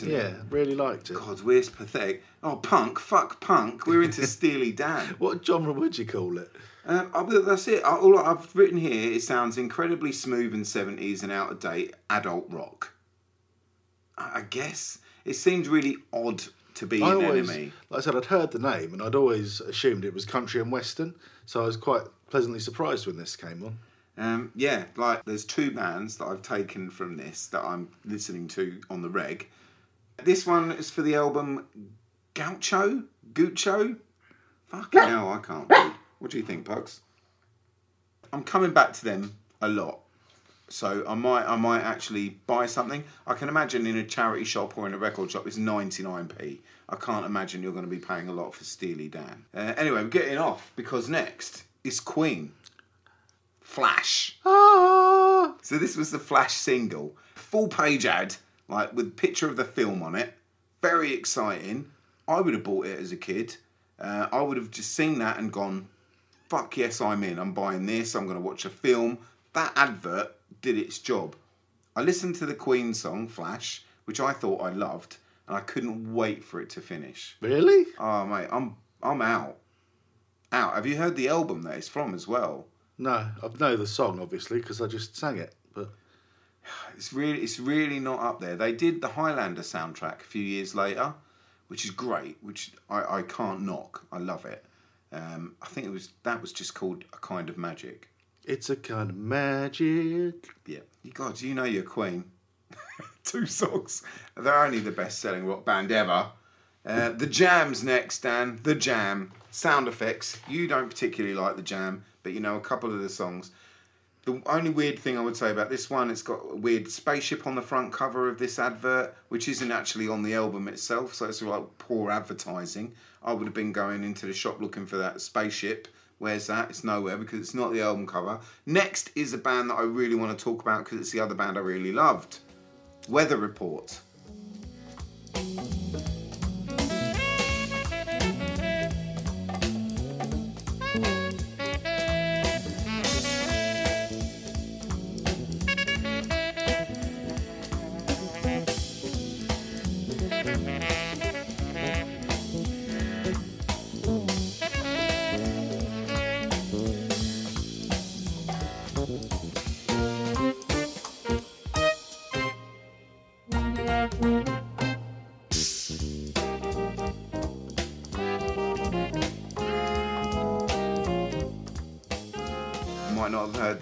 [0.00, 0.32] Smooth, isn't it?
[0.36, 1.14] Yeah, really liked it.
[1.14, 2.22] God, we're pathetic.
[2.42, 3.86] Oh, punk, fuck punk.
[3.86, 5.14] We're into Steely Dan.
[5.18, 6.50] What genre would you call it?
[6.86, 7.84] Um, I- that's it.
[7.84, 11.94] I- All I've written here, it sounds incredibly smooth and 70s and out of date
[12.08, 12.92] adult rock.
[14.18, 16.42] I I guess it seemed really odd
[16.74, 17.72] to be I an always, NME.
[17.90, 20.72] like I said, I'd heard the name and I'd always assumed it was country and
[20.72, 23.78] western, so I was quite pleasantly surprised when this came on.
[24.16, 28.80] Um, yeah, like there's two bands that I've taken from this that I'm listening to
[28.90, 29.48] on the reg.
[30.24, 31.66] This one is for the album
[32.34, 33.04] Gaucho?
[33.32, 33.96] Gucho?
[34.66, 35.92] Fucking hell, I can't read.
[36.18, 37.00] What do you think, Pugs?
[38.32, 40.00] I'm coming back to them a lot.
[40.68, 43.02] So I might I might actually buy something.
[43.26, 46.58] I can imagine in a charity shop or in a record shop it's 99p.
[46.88, 49.44] I can't imagine you're going to be paying a lot for Steely Dan.
[49.54, 52.52] Uh, anyway, we're getting off because next is Queen.
[53.60, 54.38] Flash.
[54.44, 55.54] Ah!
[55.62, 58.36] So this was the Flash single, full page ad,
[58.70, 60.34] like with picture of the film on it.
[60.82, 61.90] Very exciting.
[62.26, 63.56] I would have bought it as a kid.
[63.98, 65.88] Uh, I would have just seen that and gone,
[66.48, 67.38] "Fuck yes, I'm in.
[67.38, 68.14] I'm buying this.
[68.14, 69.18] I'm going to watch a film."
[69.52, 71.36] That advert did its job.
[71.96, 76.14] I listened to the Queen song Flash, which I thought I loved, and I couldn't
[76.14, 77.36] wait for it to finish.
[77.40, 77.86] Really?
[77.98, 79.56] Oh mate, I'm I'm out.
[80.52, 80.74] Out.
[80.74, 82.66] Have you heard the album that it's from as well?
[82.96, 85.90] No, I know the song obviously because I just sang it, but
[86.96, 88.56] It's really, it's really not up there.
[88.56, 91.14] They did the Highlander soundtrack a few years later,
[91.68, 92.36] which is great.
[92.42, 94.06] Which I, I can't knock.
[94.12, 94.64] I love it.
[95.12, 98.08] Um, I think it was that was just called a kind of magic.
[98.44, 100.48] it's a kind of magic.
[100.66, 102.24] Yeah, you God, you know your Queen.
[103.24, 104.02] Two songs.
[104.36, 106.30] They're only the best-selling rock band ever.
[106.86, 108.60] Uh, the Jam's next, Dan.
[108.62, 109.32] The Jam.
[109.50, 110.38] Sound effects.
[110.48, 113.50] You don't particularly like the Jam, but you know a couple of the songs.
[114.30, 117.48] The only weird thing I would say about this one, it's got a weird spaceship
[117.48, 121.26] on the front cover of this advert, which isn't actually on the album itself, so
[121.26, 122.94] it's like poor advertising.
[123.24, 125.88] I would have been going into the shop looking for that spaceship.
[126.18, 126.70] Where's that?
[126.70, 128.38] It's nowhere because it's not the album cover.
[128.66, 131.34] Next is a band that I really want to talk about because it's the other
[131.34, 132.38] band I really loved
[133.08, 133.98] Weather Report.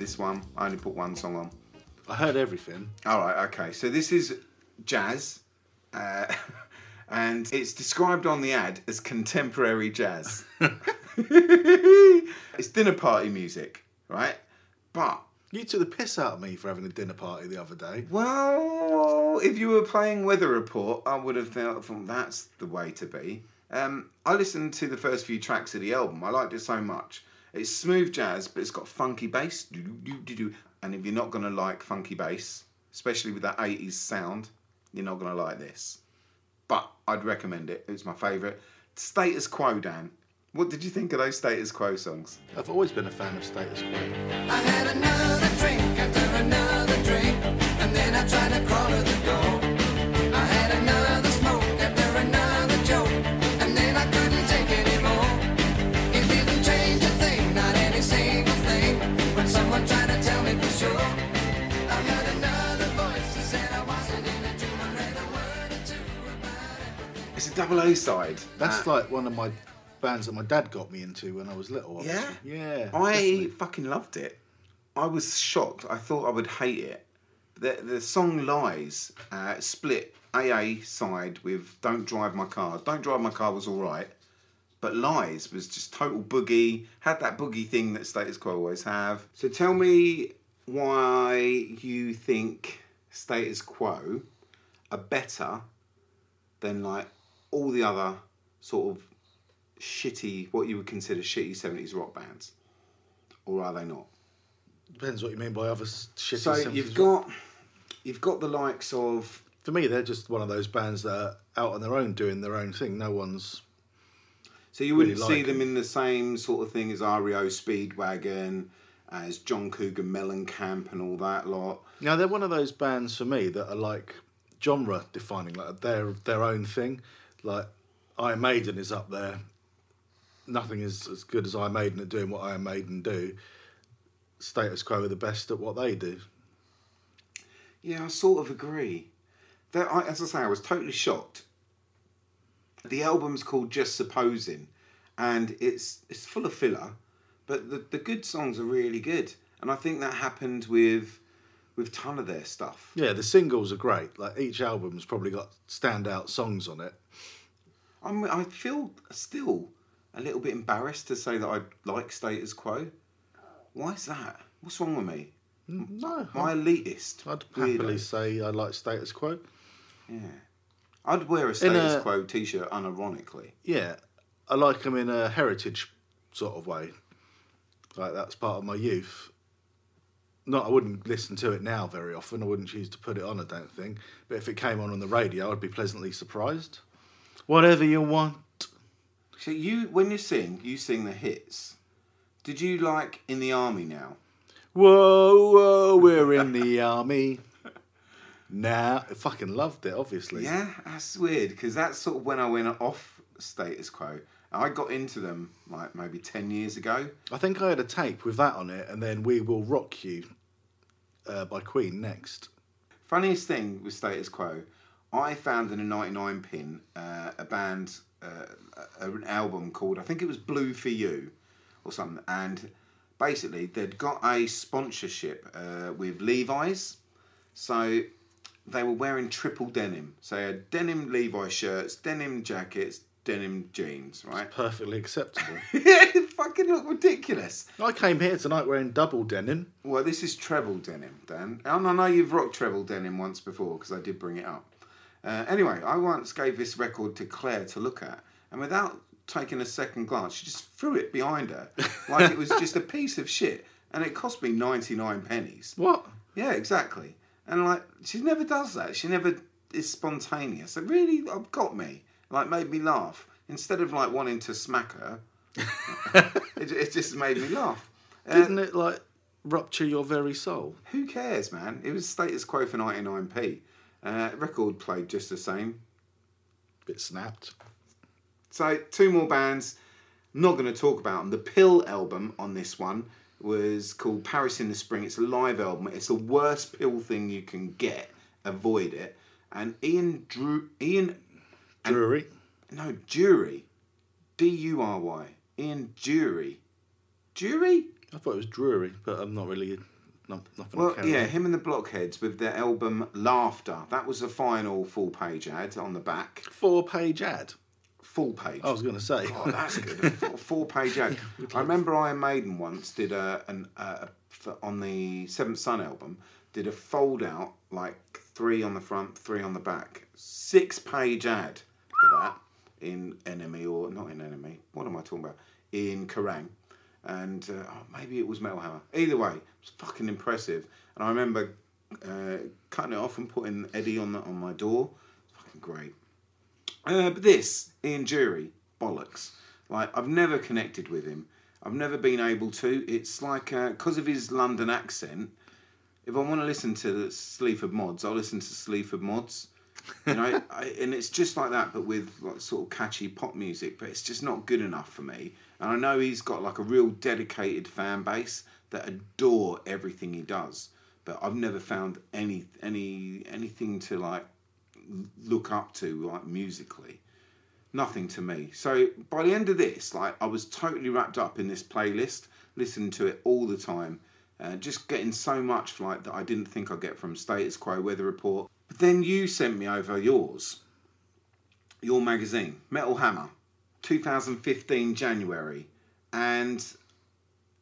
[0.09, 0.43] This one.
[0.57, 1.51] I only put one song on.
[2.09, 2.89] I heard everything.
[3.05, 3.73] All right, okay.
[3.73, 4.39] So this is
[4.87, 5.41] jazz,
[5.93, 6.25] uh,
[7.11, 10.47] and it's described on the ad as contemporary jazz.
[11.19, 14.37] it's dinner party music, right?
[14.95, 15.21] But
[15.53, 18.07] You took the piss out of me for having a dinner party the other day.
[18.11, 23.05] well, if you were playing Weather Report, I would have thought, that's the way to
[23.05, 23.43] be.
[23.71, 26.25] Um, I listened to the first few tracks of the album.
[26.25, 27.25] I liked it so much.
[27.59, 29.67] It's smooth jazz, but it's got funky bass.
[29.73, 34.51] And if you're not going to like funky bass, especially with that 80s sound,
[34.93, 35.99] you're not going to like this.
[36.69, 37.85] But I'd recommend it.
[37.89, 38.59] It's my favourite.
[38.95, 40.11] Status Quo, Dan.
[40.53, 42.39] What did you think of those Status Quo songs?
[42.57, 43.91] I've always been a fan of status quo.
[43.91, 49.27] I had another drink after another drink, and then I tried to crawl to the
[49.27, 49.48] door.
[67.59, 68.39] Double A side.
[68.59, 69.51] That's Uh, like one of my
[70.01, 72.01] bands that my dad got me into when I was little.
[72.05, 72.25] Yeah?
[72.45, 72.91] Yeah.
[72.95, 73.47] I definitely.
[73.49, 74.39] fucking loved it.
[74.97, 75.85] I was shocked.
[75.91, 77.05] I thought I would hate it.
[77.59, 82.81] The the song Lies uh, split AA side with Don't Drive My Car.
[82.85, 84.07] Don't Drive My Car was all right,
[84.81, 86.87] but Lies was just total boogie.
[87.01, 89.27] Had that boogie thing that Status Quo always have.
[89.35, 90.33] So tell me
[90.67, 91.39] why
[91.81, 94.23] you think Status Quo
[94.93, 95.63] are better
[96.61, 97.09] than like
[97.51, 98.15] all the other
[98.61, 99.03] sort of
[99.81, 102.53] shitty, what you would consider shitty 70s rock bands?
[103.47, 104.07] Or are they not?
[104.93, 107.27] Depends what you mean by other shitty So 70s you've rock.
[107.27, 107.31] got
[108.05, 111.37] you've got the likes of For me, they're just one of those bands that are
[111.57, 112.99] out on their own doing their own thing.
[112.99, 113.63] No one's.
[114.73, 115.69] so you wouldn't Really see like them them.
[115.69, 118.67] in the same sort of thing as REO Speedwagon,
[119.11, 121.81] as John Cougar Mellencamp and all that lot.
[122.01, 124.15] Now, they're one of those bands for me that are like
[124.63, 127.01] genre defining, like they're their own thing.
[127.43, 127.67] Like
[128.19, 129.41] Iron Maiden is up there.
[130.47, 133.37] Nothing is as good as Iron Maiden at doing what Iron Maiden do.
[134.39, 136.21] Status Quo are the best at what they do.
[137.83, 139.09] Yeah, I sort of agree.
[139.73, 141.43] That I, as I say, I was totally shocked.
[142.85, 144.69] The album's called Just Supposing,
[145.17, 146.93] and it's it's full of filler,
[147.47, 151.19] but the, the good songs are really good, and I think that happened with
[151.79, 152.91] with ton of their stuff.
[152.97, 154.19] Yeah, the singles are great.
[154.19, 156.93] Like each album's probably got standout songs on it.
[158.03, 159.71] I'm, I feel still
[160.13, 162.89] a little bit embarrassed to say that I like Status Quo.
[163.73, 164.41] Why is that?
[164.61, 165.29] What's wrong with me?
[165.69, 167.27] No, my I elitist?
[167.27, 167.99] I'd Weirdo?
[168.01, 169.39] say I like Status Quo.
[170.09, 170.19] Yeah.
[171.05, 173.53] I'd wear a Status a- Quo t-shirt unironically.
[173.63, 173.97] Yeah,
[174.49, 175.93] I like them in a heritage
[176.33, 176.91] sort of way.
[177.97, 179.31] Like that's part of my youth.
[180.49, 182.43] Not, I wouldn't listen to it now very often.
[182.43, 183.39] I wouldn't choose to put it on.
[183.39, 183.99] I don't think.
[184.29, 186.79] But if it came on on the radio, I'd be pleasantly surprised.
[187.47, 188.37] Whatever you want.
[189.39, 191.77] So you, when you sing, you sing the hits.
[192.45, 194.17] Did you like in the army now?
[194.73, 197.41] Whoa, whoa, we're in the army.
[198.49, 199.93] Now, I fucking loved it.
[199.93, 200.45] Obviously.
[200.45, 204.21] Yeah, that's weird because that's sort of when I went off Status Quo.
[204.51, 207.11] I got into them like maybe ten years ago.
[207.31, 210.03] I think I had a tape with that on it, and then "We Will Rock
[210.05, 210.25] You"
[211.29, 212.49] uh, by Queen next.
[213.07, 214.63] Funniest thing with Status Quo,
[215.13, 218.47] I found in a 99 pin uh, a band, uh,
[219.01, 221.31] an album called, I think it was Blue for You
[221.85, 222.23] or something.
[222.29, 222.71] And
[223.19, 226.99] basically, they'd got a sponsorship uh, with Levi's.
[227.55, 228.03] So
[228.67, 230.15] they were wearing triple denim.
[230.21, 234.51] So they had denim Levi shirts, denim jackets, denim jeans, right?
[234.51, 235.59] Perfectly acceptable.
[236.39, 237.67] fucking look ridiculous.
[237.83, 239.73] I came here tonight wearing double denim.
[239.83, 241.61] Well, this is treble denim, Dan.
[241.65, 244.65] And I know you've rocked treble denim once before because I did bring it up.
[245.25, 248.23] Uh, anyway, I once gave this record to Claire to look at,
[248.53, 251.69] and without taking a second glance, she just threw it behind her
[252.09, 255.75] like it was just a piece of shit, and it cost me ninety nine pennies.
[255.77, 256.07] What?
[256.37, 257.17] Yeah, exactly.
[257.49, 258.95] And like, she never does that.
[258.95, 259.39] She never
[259.75, 260.77] is spontaneous.
[260.77, 262.03] It really uh, got me.
[262.31, 263.27] Like, made me laugh.
[263.49, 265.21] Instead of like wanting to smack her,
[266.15, 267.91] it, it just made me laugh.
[268.29, 269.01] Uh, Didn't it like
[269.45, 270.75] rupture your very soul?
[270.93, 271.81] who cares, man?
[271.85, 273.61] It was status quo for 99p.
[274.03, 275.81] Uh, record played just the same.
[276.87, 277.53] Bit snapped.
[278.51, 279.77] So, two more bands.
[280.35, 281.31] Not going to talk about them.
[281.31, 283.07] The PiL album on this one
[283.41, 285.05] was called Paris in the Spring.
[285.05, 285.89] It's a live album.
[285.89, 288.11] It's the worst pill thing you can get.
[288.45, 289.17] Avoid it.
[289.51, 291.17] And Ian Drew Ian
[291.83, 292.27] Drury.
[292.71, 293.63] no Dury,
[294.37, 295.27] D U R Y.
[295.59, 296.57] Ian Dury,
[297.35, 297.85] Dury.
[298.15, 299.79] I thought it was Drury, but I'm not really
[300.29, 300.81] not, nothing.
[300.81, 303.79] Well, yeah, him and the Blockheads with their album Laughter.
[303.91, 306.41] That was the final full page ad on the back.
[306.41, 307.55] Four page ad.
[308.03, 308.61] Full page.
[308.63, 309.27] I was going to say.
[309.33, 310.05] Oh, that's good.
[310.05, 311.17] A four, page ad.
[311.55, 316.19] I remember Iron Maiden once did a an uh, for, on the Seventh Son album
[316.53, 317.97] did a fold out like
[318.35, 322.39] three on the front, three on the back, six page ad for that
[322.81, 324.59] in NME or not in NME.
[324.73, 325.37] What am I talking about?
[325.73, 326.49] In Kerrang.
[327.05, 328.81] And uh, oh, maybe it was Metal Hammer.
[328.95, 330.67] Either way, it was fucking impressive.
[330.97, 331.55] And I remember
[332.07, 332.39] uh,
[332.71, 334.91] cutting it off and putting Eddie on the, on my door.
[335.33, 335.95] Fucking great.
[336.85, 338.51] Uh, but this, Ian Dury,
[338.81, 339.31] bollocks.
[339.69, 341.27] Like, I've never connected with him.
[341.63, 342.85] I've never been able to.
[342.91, 345.31] It's like, because of his London accent,
[346.07, 349.49] if I want to listen to the Sleaford Mods, I'll listen to Sleaford Mods.
[350.07, 353.35] You know, I, and it's just like that, but with like sort of catchy pop
[353.35, 353.79] music.
[353.79, 355.33] But it's just not good enough for me.
[355.61, 360.23] And I know he's got like a real dedicated fan base that adore everything he
[360.23, 360.71] does.
[361.05, 364.25] But I've never found any any anything to like
[365.23, 367.01] look up to like musically
[367.73, 371.39] nothing to me so by the end of this like i was totally wrapped up
[371.39, 372.27] in this playlist
[372.57, 374.01] listening to it all the time
[374.41, 377.81] uh, just getting so much like that i didn't think i'd get from status quo
[377.81, 380.61] weather report but then you sent me over yours
[381.81, 383.31] your magazine metal hammer
[383.83, 385.67] 2015 january
[386.13, 386.77] and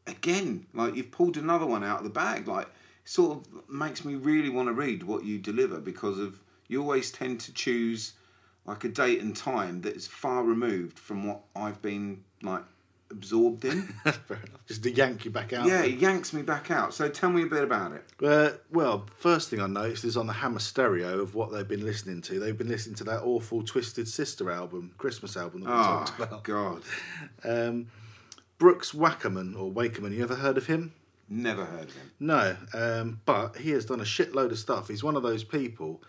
[0.07, 2.49] again, like you've pulled another one out of the bag.
[2.49, 2.69] Like,
[3.05, 7.13] sort of makes me really want to read what you deliver because of you always
[7.13, 8.15] tend to choose
[8.65, 12.65] like a date and time that is far removed from what I've been like
[13.11, 13.83] absorbed in.
[14.05, 14.67] Fair enough.
[14.67, 15.67] Just to yank you back out.
[15.67, 16.93] yeah, it yanks me back out.
[16.95, 18.05] So tell me a bit about it.
[18.23, 21.85] Uh, well, first thing I noticed is on the Hammer stereo of what they've been
[21.85, 22.41] listening to.
[22.41, 26.25] They've been listening to that awful Twisted Sister album, Christmas album that we talked Oh
[26.25, 26.45] about.
[26.45, 26.83] God,
[27.45, 27.87] Um,
[28.59, 30.93] Brooks Wackerman or Wakerman, you ever heard of him?
[31.29, 32.11] never heard of him.
[32.21, 34.87] No, um, but he has done a shitload of stuff.
[34.89, 36.01] He's one of those people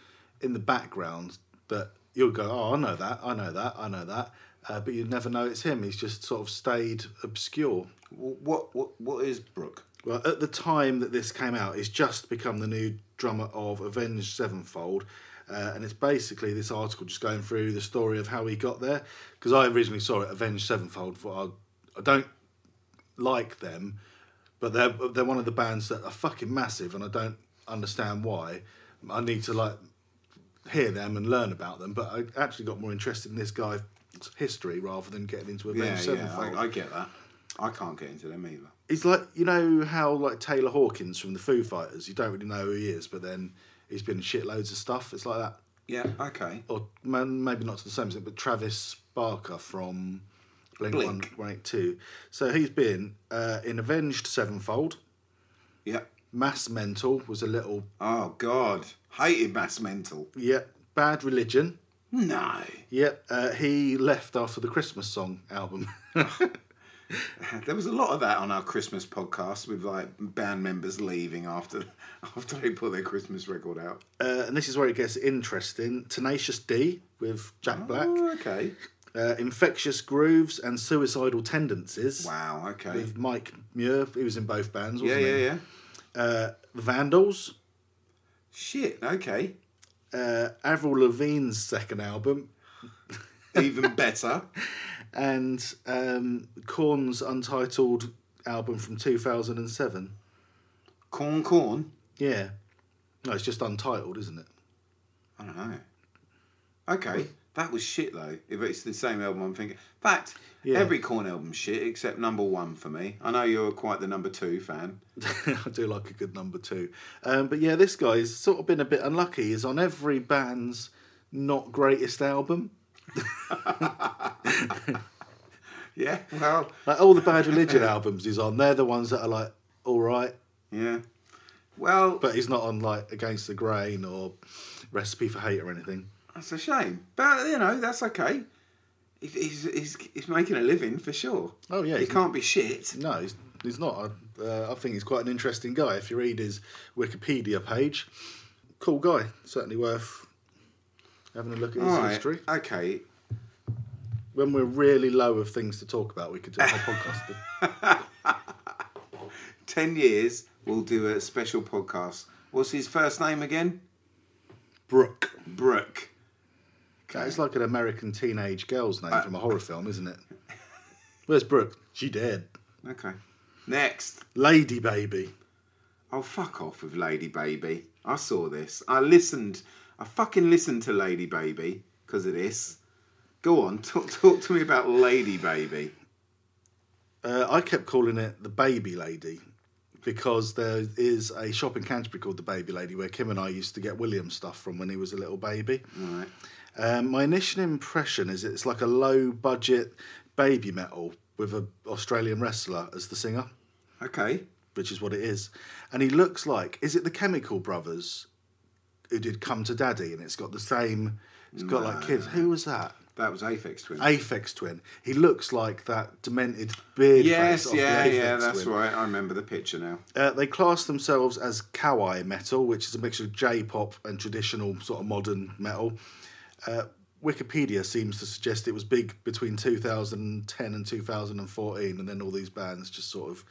[0.41, 1.39] in the background
[1.69, 4.31] that you'll go, oh, I know that, I know that, I know that,
[4.69, 5.83] uh, but you never know it's him.
[5.83, 7.87] He's just sort of stayed obscure.
[8.09, 9.85] What what what is Brooke?
[10.05, 13.81] Well, at the time that this came out, he's just become the new drummer of
[13.81, 15.05] Avenged Sevenfold.
[15.49, 18.81] Uh, and it's basically this article just going through the story of how he got
[18.81, 19.03] there.
[19.33, 22.27] Because I originally saw it, Avenged Sevenfold, for I, I don't
[23.17, 23.99] like them,
[24.59, 27.37] but they're they're one of the bands that are fucking massive, and I don't
[27.67, 28.61] understand why.
[29.09, 29.77] I need to like
[30.71, 33.81] hear them and learn about them, but I actually got more interested in this guy's
[34.37, 37.09] history rather than getting into Yeah, Avenged yeah, I, I get that.
[37.59, 38.67] I can't get into them either.
[38.87, 42.07] He's like you know how like Taylor Hawkins from the Foo Fighters.
[42.07, 43.53] You don't really know who he is, but then
[43.89, 45.13] he's been in shitloads of stuff.
[45.13, 45.55] It's like that,
[45.87, 46.63] Yeah, okay.
[46.67, 50.21] or man, maybe not to the same extent, but Travis Barker from
[50.77, 51.33] Blink One Blink.
[51.35, 51.97] One Eight Two.
[52.31, 54.97] So he's been uh, in Avenged Sevenfold.
[55.85, 56.01] Yeah.
[56.31, 60.27] Mass Mental was a little Oh God, hated Mass Mental.
[60.35, 60.59] yeah.
[60.93, 61.79] Bad Religion.
[62.11, 62.61] No.
[62.89, 63.23] Yep.
[63.29, 65.87] uh, he left after the Christmas song album.
[67.65, 71.45] There was a lot of that on our Christmas podcast with like band members leaving
[71.45, 71.85] after
[72.35, 74.03] after they put their Christmas record out.
[74.19, 76.03] uh, and this is where it gets interesting.
[76.09, 78.07] Tenacious D with Jack Black.
[78.09, 78.71] Oh, okay.
[79.15, 82.65] Uh, Infectious Grooves and Suicidal Tendencies Wow.
[82.71, 82.91] Okay.
[82.91, 84.05] with Mike Muir.
[84.13, 85.43] He was in both bands, Yeah, wasn't yeah, he?
[85.45, 85.57] yeah.
[86.13, 87.53] Uh, Vandals.
[88.51, 88.99] Shit.
[89.01, 89.53] Okay.
[90.13, 92.49] Uh, Avril Lavigne's second album.
[93.61, 94.43] Even better.
[95.13, 98.11] And um, Korn's untitled
[98.45, 100.11] album from 2007.
[101.11, 101.91] Corn, corn.
[102.17, 102.49] Yeah.
[103.25, 104.45] No, it's just untitled, isn't it?
[105.39, 105.79] I don't know.
[106.89, 107.27] Okay.
[107.57, 108.37] That was shit though.
[108.47, 109.77] If it's the same album, I'm thinking.
[109.77, 110.77] In fact, Yeah.
[110.77, 113.17] every Korn album shit except number one for me.
[113.19, 114.99] I know you're quite the number two fan.
[115.47, 116.89] I do like a good number two.
[117.23, 119.43] Um, but yeah, this guy's sort of been a bit unlucky.
[119.45, 120.91] He's on every band's
[121.31, 122.69] not greatest album.
[125.95, 126.19] Yeah.
[126.39, 126.71] Well.
[126.85, 129.51] Like all the Bad Religion albums he's on, they're the ones that are like
[129.83, 130.35] all right,
[130.71, 130.99] Yeah.
[131.75, 134.33] Well, but he's not on like Against the Grain or
[134.91, 136.09] Recipe for Hate or anything.
[136.37, 137.05] That's a shame.
[137.15, 138.41] But you know, that's okay.
[139.19, 141.53] He- He's, he's, he's making a living for sure.
[141.71, 142.95] Oh, yeah, He can't be shit.
[142.97, 143.33] No, he's,
[143.63, 144.11] he's not.
[144.39, 145.95] Uh, I think he's quite an interesting guy.
[145.95, 146.61] If you read his
[146.95, 148.07] Wikipedia page,
[148.77, 149.25] cool guy.
[149.43, 150.27] Certainly worth
[151.33, 152.09] having a look at his right.
[152.11, 152.39] history.
[152.47, 152.99] Okay.
[154.35, 158.03] When we're really low of things to talk about, we could do a whole podcast.
[159.65, 162.25] 10 years, we'll do a special podcast.
[162.51, 163.81] What's his first name again?
[164.87, 165.31] Brooke.
[165.47, 166.09] Brooke.
[167.13, 170.17] It's like an American teenage girl's name from a horror film, isn't it?
[171.25, 171.77] Where's Brooke?
[171.93, 172.47] She dead.
[172.87, 173.11] Okay.
[173.65, 174.23] Next.
[174.35, 175.33] Lady Baby.
[176.11, 177.85] Oh, fuck off with Lady Baby.
[178.05, 178.83] I saw this.
[178.87, 179.61] I listened.
[179.99, 182.77] I fucking listened to Lady Baby because of this.
[183.41, 185.91] Go on, talk, talk to me about Lady Baby.
[187.23, 189.39] Uh, I kept calling it the Baby Lady
[190.03, 193.49] because there is a shop in Canterbury called the Baby Lady where Kim and I
[193.49, 195.81] used to get William stuff from when he was a little baby.
[195.97, 196.27] Right.
[196.77, 199.93] Um, my initial impression is it's like a low budget
[200.35, 203.49] baby metal with an Australian wrestler as the singer,
[204.01, 204.43] Okay.
[204.75, 205.49] which is what it is.
[205.91, 208.27] And he looks like, is it the Chemical Brothers
[209.09, 210.13] who did Come to Daddy?
[210.13, 211.19] And it's got the same,
[211.53, 212.27] it's got like kids.
[212.27, 212.93] Who was that?
[213.15, 213.97] That was Aphex Twin.
[213.97, 214.79] Aphex Twin.
[215.03, 218.75] He looks like that demented beard yes, face of yeah, the Aphex yeah, that's Twin.
[218.75, 218.93] right.
[218.93, 219.97] I remember the picture now.
[220.15, 224.79] Uh, they class themselves as kawaii metal, which is a mixture of J-pop and traditional
[224.81, 225.93] sort of modern metal.
[226.65, 226.83] Uh,
[227.23, 232.49] Wikipedia seems to suggest it was big between 2010 and 2014, and then all these
[232.49, 233.43] bands just sort of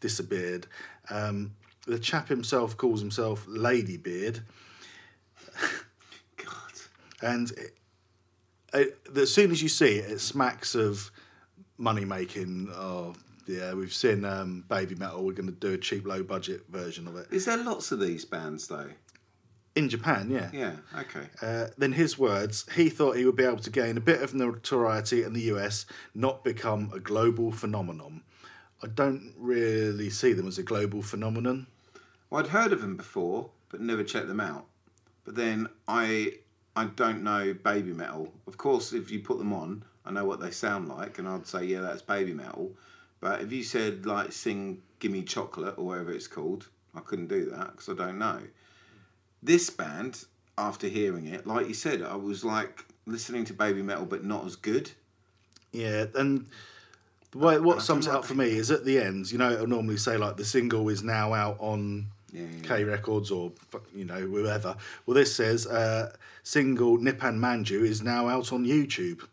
[0.00, 0.66] disappeared.
[1.10, 1.54] Um,
[1.86, 4.42] the chap himself calls himself Ladybeard,
[6.36, 6.72] God.
[7.20, 7.76] and it,
[8.72, 11.10] it, as soon as you see it, it smacks of
[11.76, 12.68] money making.
[12.72, 13.14] Oh,
[13.46, 15.24] yeah, we've seen um, Baby Metal.
[15.24, 17.26] We're going to do a cheap, low budget version of it.
[17.30, 18.90] Is there lots of these bands though?
[19.74, 20.50] In Japan, yeah.
[20.52, 20.72] Yeah.
[20.98, 21.28] Okay.
[21.40, 24.34] Uh, then his words, he thought he would be able to gain a bit of
[24.34, 28.22] notoriety in the US, not become a global phenomenon.
[28.82, 31.68] I don't really see them as a global phenomenon.
[32.28, 34.66] Well, I'd heard of them before, but never checked them out.
[35.24, 36.34] But then I
[36.74, 38.32] I don't know baby metal.
[38.46, 41.46] Of course, if you put them on, I know what they sound like, and I'd
[41.46, 42.72] say, yeah, that's baby metal.
[43.20, 47.46] But if you said like sing "Gimme Chocolate" or whatever it's called, I couldn't do
[47.50, 48.40] that because I don't know.
[49.42, 50.24] This band,
[50.56, 54.44] after hearing it, like you said, I was like listening to baby metal, but not
[54.44, 54.92] as good.
[55.72, 56.46] Yeah, and
[57.32, 59.66] the way what sums it up for me is at the end, you know, it'll
[59.66, 63.52] normally say like the single is now out on Yeah, yeah, K Records or
[63.94, 64.76] you know whoever.
[65.06, 69.26] Well, this says uh, single Nippon Manju is now out on YouTube.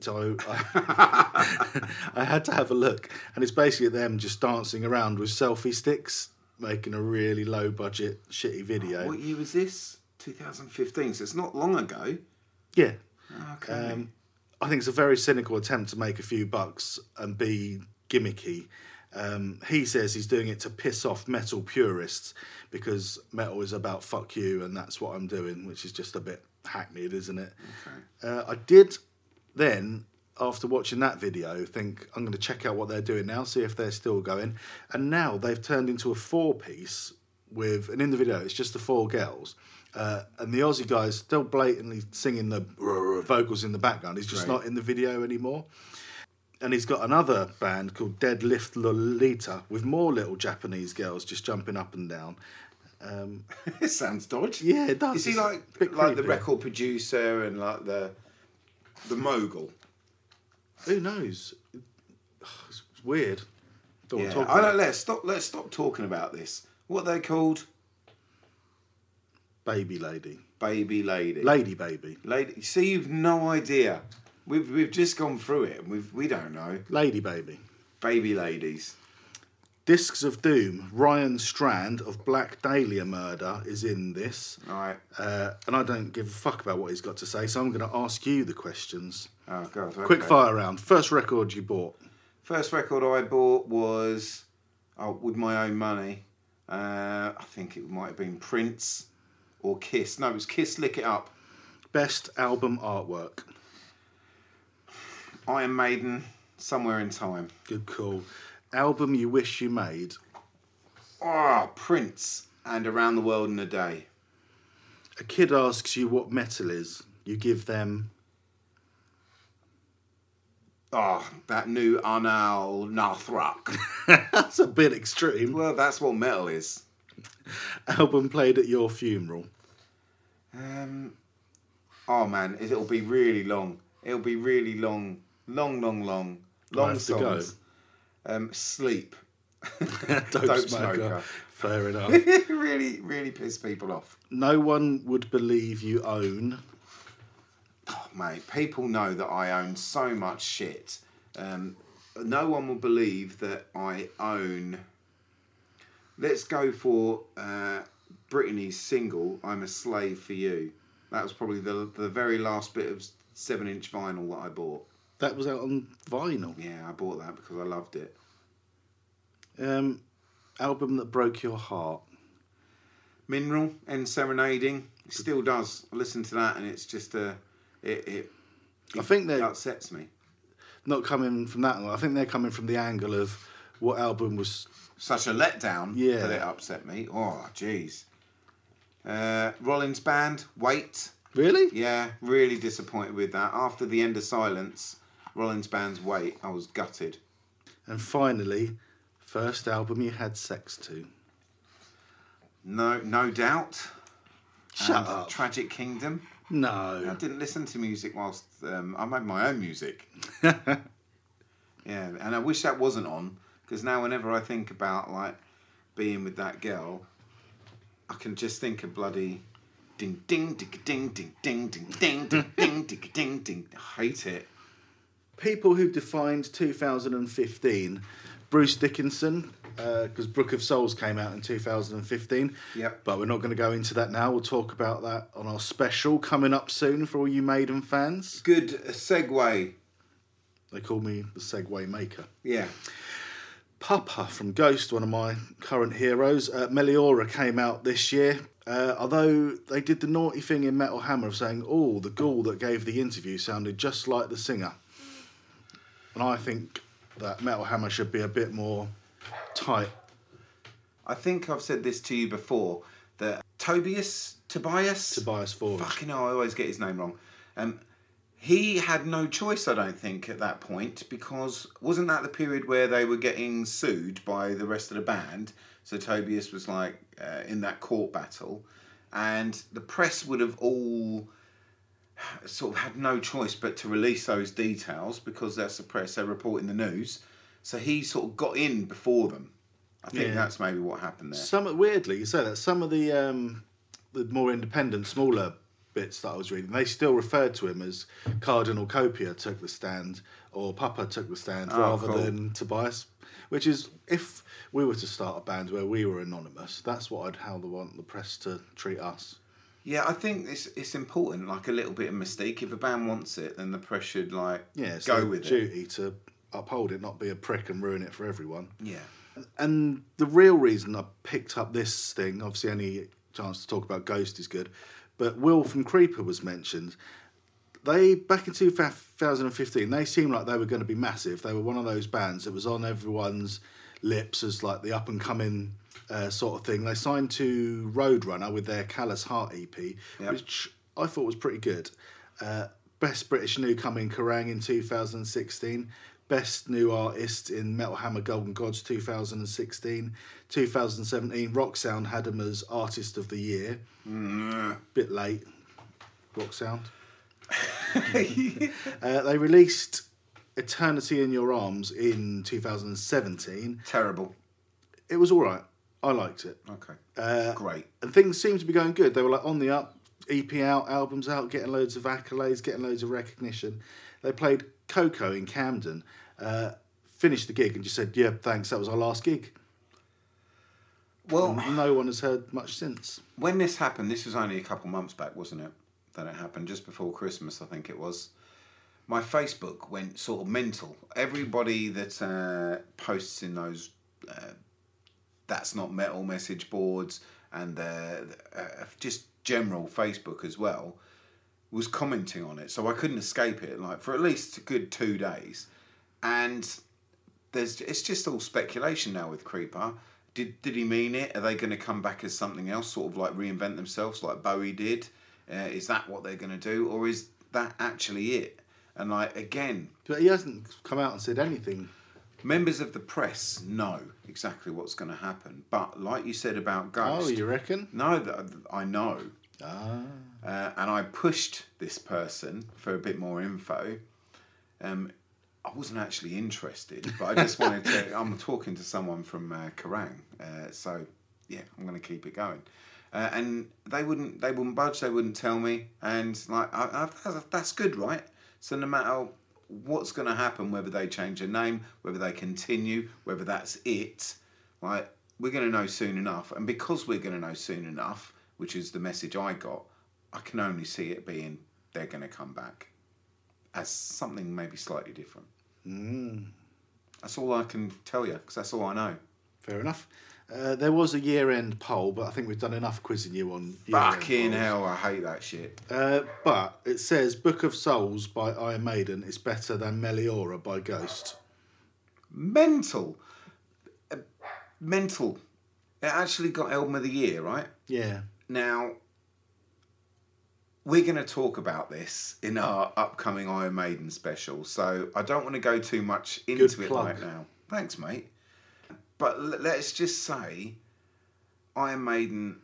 [0.00, 5.18] So I, I had to have a look, and it's basically them just dancing around
[5.18, 9.06] with selfie sticks, making a really low budget shitty video.
[9.06, 9.98] What year was this?
[10.18, 11.14] 2015.
[11.14, 12.18] So it's not long ago.
[12.74, 12.92] Yeah,
[13.54, 13.72] Okay.
[13.72, 14.12] Um,
[14.60, 18.68] I think it's a very cynical attempt to make a few bucks and be gimmicky.
[19.14, 22.34] Um, he says he's doing it to piss off metal purists
[22.70, 26.20] because metal is about fuck you and that's what I'm doing, which is just a
[26.20, 27.52] bit hackneyed, isn't it?
[28.22, 28.96] Uh, I did
[29.54, 30.04] then,
[30.40, 33.62] after watching that video, think I'm going to check out what they're doing now, see
[33.62, 34.56] if they're still going.
[34.92, 37.12] And now they've turned into a four piece
[37.50, 39.54] with, and in the video, it's just the four girls.
[39.94, 42.60] Uh, and the Aussie guy's still blatantly singing the
[43.26, 44.18] vocals in the background.
[44.18, 44.54] He's just Right.
[44.54, 45.64] not in the video anymore.
[46.60, 51.76] And he's got another band called Deadlift Lolita with more little Japanese girls just jumping
[51.76, 52.36] up and down.
[53.80, 54.66] it sounds dodgy.
[54.66, 55.16] Yeah, it does.
[55.16, 55.62] Is he like
[55.92, 58.10] like the record producer and like the
[59.08, 59.70] the mogul?
[60.86, 61.54] Who knows?
[62.68, 63.42] It's weird.
[64.08, 64.44] Don't Yeah.
[64.48, 64.76] I don't.
[64.76, 65.20] Let's stop.
[65.24, 66.66] Let's stop talking about this.
[66.86, 67.66] What are they called?
[69.66, 70.38] baby lady.
[70.58, 71.42] Baby lady.
[71.42, 72.16] Lady baby.
[72.24, 72.62] Lady.
[72.62, 74.00] See, you've no idea.
[74.46, 75.80] We've we've just gone through it.
[75.80, 76.78] and We've we don't know.
[76.88, 77.58] Lady baby.
[78.00, 78.94] Baby ladies.
[79.84, 80.90] Discs of Doom.
[80.92, 84.58] Ryan Strand of Black Dahlia Murder is in this.
[84.68, 84.96] All right.
[85.18, 87.70] Uh, and I don't give a fuck about what he's got to say, so I'm
[87.70, 89.28] going to ask you the questions.
[89.48, 89.94] Oh god.
[89.94, 90.80] Quick fire round.
[90.80, 91.96] First record you bought.
[92.42, 94.44] First record I bought was
[94.98, 96.24] oh, with my own money.
[96.68, 99.06] Uh, I think it might have been Prince
[99.62, 100.18] or Kiss.
[100.18, 100.78] No, it was Kiss.
[100.78, 101.30] Lick it up.
[101.92, 103.44] Best album artwork.
[105.46, 106.24] Iron Maiden.
[106.58, 107.48] Somewhere in time.
[107.64, 108.22] Good call.
[108.72, 110.14] Album you wish you made.
[111.22, 114.06] Oh, Prince and Around the World in a Day.
[115.18, 117.02] A kid asks you what metal is.
[117.24, 118.10] You give them.
[120.98, 123.76] Oh, that new Anaal Nathrakh.
[124.32, 125.52] That's a bit extreme.
[125.52, 126.84] well, that's what metal is.
[127.86, 129.44] Album played at your funeral.
[130.54, 131.12] Um,
[132.08, 133.78] oh man, it'll be really long.
[134.04, 136.38] It'll be really long, long, long, long,
[136.72, 137.18] long have to go?
[137.40, 137.56] songs.
[138.24, 139.14] Um, sleep.
[139.78, 140.68] Dope, Dope smoker.
[140.68, 141.22] smoker.
[141.50, 142.10] Fair enough.
[142.48, 144.16] really, really piss people off.
[144.30, 146.62] no one would believe you own.
[147.88, 150.98] Oh, mate, people know that I own so much shit.
[151.38, 151.76] Um,
[152.16, 154.78] no one will believe that I own.
[156.18, 157.80] Let's go for uh,
[158.30, 160.72] Britney's single "I'm a Slave for You."
[161.10, 164.86] That was probably the the very last bit of seven inch vinyl that I bought.
[165.18, 166.54] That was out on vinyl.
[166.58, 168.16] Yeah, I bought that because I loved it.
[169.58, 170.00] Um,
[170.58, 172.02] album that broke your heart.
[173.28, 175.86] Mineral EndSerenading it still does.
[175.92, 177.36] I listen to that and it's just a
[177.86, 178.32] it it,
[178.98, 180.08] I think it they're upsets me.
[180.84, 181.76] not coming from that.
[181.76, 183.36] I think they're coming from the angle of
[183.80, 184.66] what album was.
[184.98, 186.18] Such a letdown Yeah.
[186.26, 187.06] that it upset me.
[187.12, 188.04] Oh, jeez.
[189.04, 191.10] Uh, Rollins Band, Weight.
[191.34, 191.68] Really?
[191.72, 193.52] Yeah, really disappointed with that.
[193.52, 194.96] After the end of Silence,
[195.34, 197.18] Rollins Band's Weight, I was gutted.
[197.86, 198.78] And finally,
[199.20, 201.06] first album you had sex to.
[202.64, 203.88] No, no doubt.
[204.74, 205.28] Shut And up.
[205.28, 206.26] Tragic Kingdom.
[207.10, 210.08] I didn't listen to music whilst um, I made my own music.
[210.42, 210.76] yeah,
[211.84, 215.36] and I wish that wasn't on because now whenever I think about like
[215.96, 217.02] being with that girl,
[218.08, 219.42] I can just think of bloody
[219.98, 223.66] ding ding ding ding ding ding ding ding ding ding ding ding ding.
[223.74, 224.46] I hate it.
[225.36, 228.02] People who defined 2015,
[228.48, 232.56] Bruce Dickinson, because Book of Souls came out in 2015.
[232.74, 233.00] Yep.
[233.04, 234.30] But we're not going to go into that now.
[234.30, 238.40] We'll talk about that on our special coming up soon for all you Maiden fans.
[238.42, 239.72] Good segue.
[240.72, 242.24] They call me the Segway Maker.
[242.42, 242.66] Yeah.
[243.78, 246.50] Papa from Ghost, one of my current heroes.
[246.50, 248.40] Uh, Meliora came out this year.
[248.66, 252.42] Uh, although they did the naughty thing in Metal Hammer of saying, oh, the ghoul
[252.44, 254.74] that gave the interview sounded just like the singer.
[256.14, 256.82] And I think
[257.18, 258.88] that Metal Hammer should be a bit more
[259.56, 259.88] tight.
[261.06, 262.82] I think I've said this to you before
[263.18, 265.80] that Tobias Tobias Tobias Forge.
[265.80, 267.18] Fucking hell, I always get his name wrong.
[267.56, 267.80] Um,
[268.36, 272.68] he had no choice, I don't think, at that point because wasn't that the period
[272.68, 275.52] where they were getting sued by the rest of the band?
[275.84, 278.64] So Tobias was like uh, in that court battle,
[279.12, 281.28] and the press would have all
[282.44, 286.24] sort of had no choice but to release those details because that's the press, they're
[286.24, 287.20] reporting the news.
[287.66, 289.50] So he sort of got in before them.
[290.04, 290.34] I think Yeah.
[290.34, 291.40] that's maybe what happened there.
[291.40, 293.64] Some weirdly, you say that some of the um,
[294.12, 295.54] the more independent, smaller
[295.92, 298.06] bits that I was reading, they still referred to him as
[298.38, 300.20] Cardinal Copia took the stand
[300.52, 302.18] or Papa took the stand Oh, rather cool.
[302.18, 303.06] than Tobias.
[303.48, 307.26] Which is, if we were to start a band where we were anonymous, that's what
[307.26, 309.36] I'd how the want the press to treat us.
[309.82, 312.62] Yeah, I think it's it's important, like a little bit of mystique.
[312.62, 315.48] If a band wants it, then the press should like Yeah, go with it.
[315.48, 316.14] duty to
[316.52, 318.68] uphold it, not be a prick and ruin it for everyone.
[318.80, 318.98] Yeah,
[319.58, 324.04] And the real reason I picked up this thing, obviously, any chance to talk about
[324.04, 324.70] Ghost is good,
[325.18, 326.96] but Will from Creeper was mentioned.
[327.84, 331.42] They back in 2015, they seemed like they were going to be massive.
[331.42, 333.60] They were one of those bands that was on everyone's
[334.02, 335.74] lips as like the up and coming
[336.10, 336.84] uh, sort of thing.
[336.84, 339.76] They signed to Roadrunner with their Callous Heart EP,
[340.20, 340.32] Yep.
[340.32, 341.90] which I thought was pretty good.
[342.40, 342.68] Uh,
[342.98, 345.88] Best British Newcomer in Kerrang in 2016.
[346.28, 350.12] Best New Artist in Metal Hammer Golden Gods 2016.
[350.48, 353.78] 2017, Rock Sound had him as Artist of the Year.
[354.94, 355.42] Bit late,
[356.36, 356.82] Rock Sound.
[359.02, 360.02] uh, they released
[360.56, 363.82] Eternity in Your Arms in 2017.
[363.86, 364.34] terrible.
[365.08, 365.62] It was all right.
[366.02, 366.58] I liked it.
[366.68, 367.86] Okay, Uh, great.
[368.02, 369.14] and things seemed to be going good.
[369.14, 369.96] They were like on the up,
[370.28, 373.80] EP out, albums out, getting loads of accolades, getting loads of recognition.
[374.22, 376.02] They played Coco in Camden,
[376.38, 376.72] uh,
[377.04, 378.70] finished the gig, and just said, "Yeah, thanks.
[378.70, 379.52] That was our last gig."
[381.28, 383.20] Well, No one has heard much since.
[383.36, 385.72] when this happened, this was only a couple months back, wasn't it?
[386.14, 388.30] That it happened just before Christmas, I think it was.
[389.08, 390.96] My Facebook went sort of mental.
[391.16, 393.90] Everybody that uh, posts in those
[394.28, 394.52] uh,
[395.46, 397.20] that's not metal message boards
[397.52, 398.20] and uh,
[398.56, 400.96] uh, just general Facebook as well
[401.76, 403.78] was commenting on it, so I couldn't escape it.
[403.80, 405.66] Like for at least a good two days,
[406.22, 406.68] and
[407.52, 409.94] there's it's just all speculation now with Creeper.
[410.34, 411.36] Did did he mean it?
[411.36, 414.42] Are they going to come back as something else, sort of like reinvent themselves, like
[414.42, 415.08] Bowie did?
[415.50, 418.60] Uh, is that what they're going to do, or is that actually it?
[418.96, 421.88] And like again, But he hasn't come out and said anything.
[422.42, 425.64] members of the press know exactly what's going to happen.
[425.70, 427.88] But like you said about Ghost, Oh, you reckon?
[427.92, 429.30] no, that I know.
[429.62, 430.02] Ah.
[430.46, 433.98] Uh, and I pushed this person for a bit more info.
[434.80, 435.10] Um,
[435.64, 438.16] I wasn't actually interested, but I just wanted to.
[438.16, 441.04] I'm talking to someone from uh, Kerrang, uh, so
[441.48, 442.62] yeah, I'm going to keep it going.
[443.12, 445.00] Uh, and they wouldn't, they wouldn't budge.
[445.00, 448.22] They wouldn't tell me, and like I, I, that's, good, right?
[448.60, 449.26] So no matter
[449.68, 454.34] what's going to happen, whether they change their name, whether they continue, whether that's it,
[454.80, 458.32] like we're going to know soon enough, and because we're going to know soon enough,
[458.58, 459.82] which is the message I got,
[460.32, 461.58] I can only see it being
[461.92, 462.88] they're going to come back
[463.74, 465.46] as something maybe slightly different.
[465.86, 466.46] Mm.
[467.20, 469.16] That's all I can tell you because that's all I know.
[469.60, 470.06] Fair enough.
[470.52, 473.74] Uh, there was a year-end poll, but I think we've done enough quizzing you on.
[473.90, 475.80] Fucking hell, I hate that shit.
[475.90, 480.78] Uh, but it says "Book of Souls" by Iron Maiden is better than "Meliora" by
[480.78, 481.36] Ghost.
[482.30, 483.16] Mental.
[484.08, 484.18] Uh,
[484.78, 485.38] mental.
[486.00, 487.66] It actually got album of the year, right?
[487.88, 488.92] Yeah, Now,
[490.86, 495.42] we're going to talk about this in our upcoming Iron Maiden special, so I don't
[495.42, 497.44] want to go too much into it right now.
[497.68, 498.28] Thanks, mate.
[499.18, 500.74] But l- let's just say
[501.74, 502.60] Iron Maiden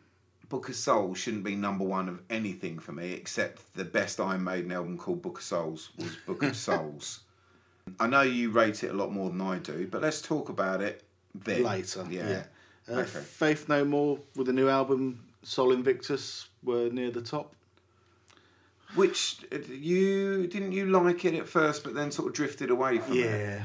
[0.48, 4.44] Book of Souls shouldn't be number one of anything for me, except the best Iron
[4.44, 7.20] Maiden album called Book of Souls was Book of Souls.
[7.98, 10.80] I know you rate it a lot more than I do, but let's talk about
[10.80, 11.02] it
[11.34, 11.64] then.
[11.64, 12.06] later.
[12.08, 12.28] Yeah.
[12.28, 12.44] Yeah.
[12.88, 13.20] Uh, Okay.
[13.20, 17.54] Faith No More with the new album Sol Invictus were near the top.
[18.94, 22.98] Which uh, you didn't you like it at first, but then sort of drifted away
[22.98, 23.24] from it.
[23.24, 23.64] Yeah,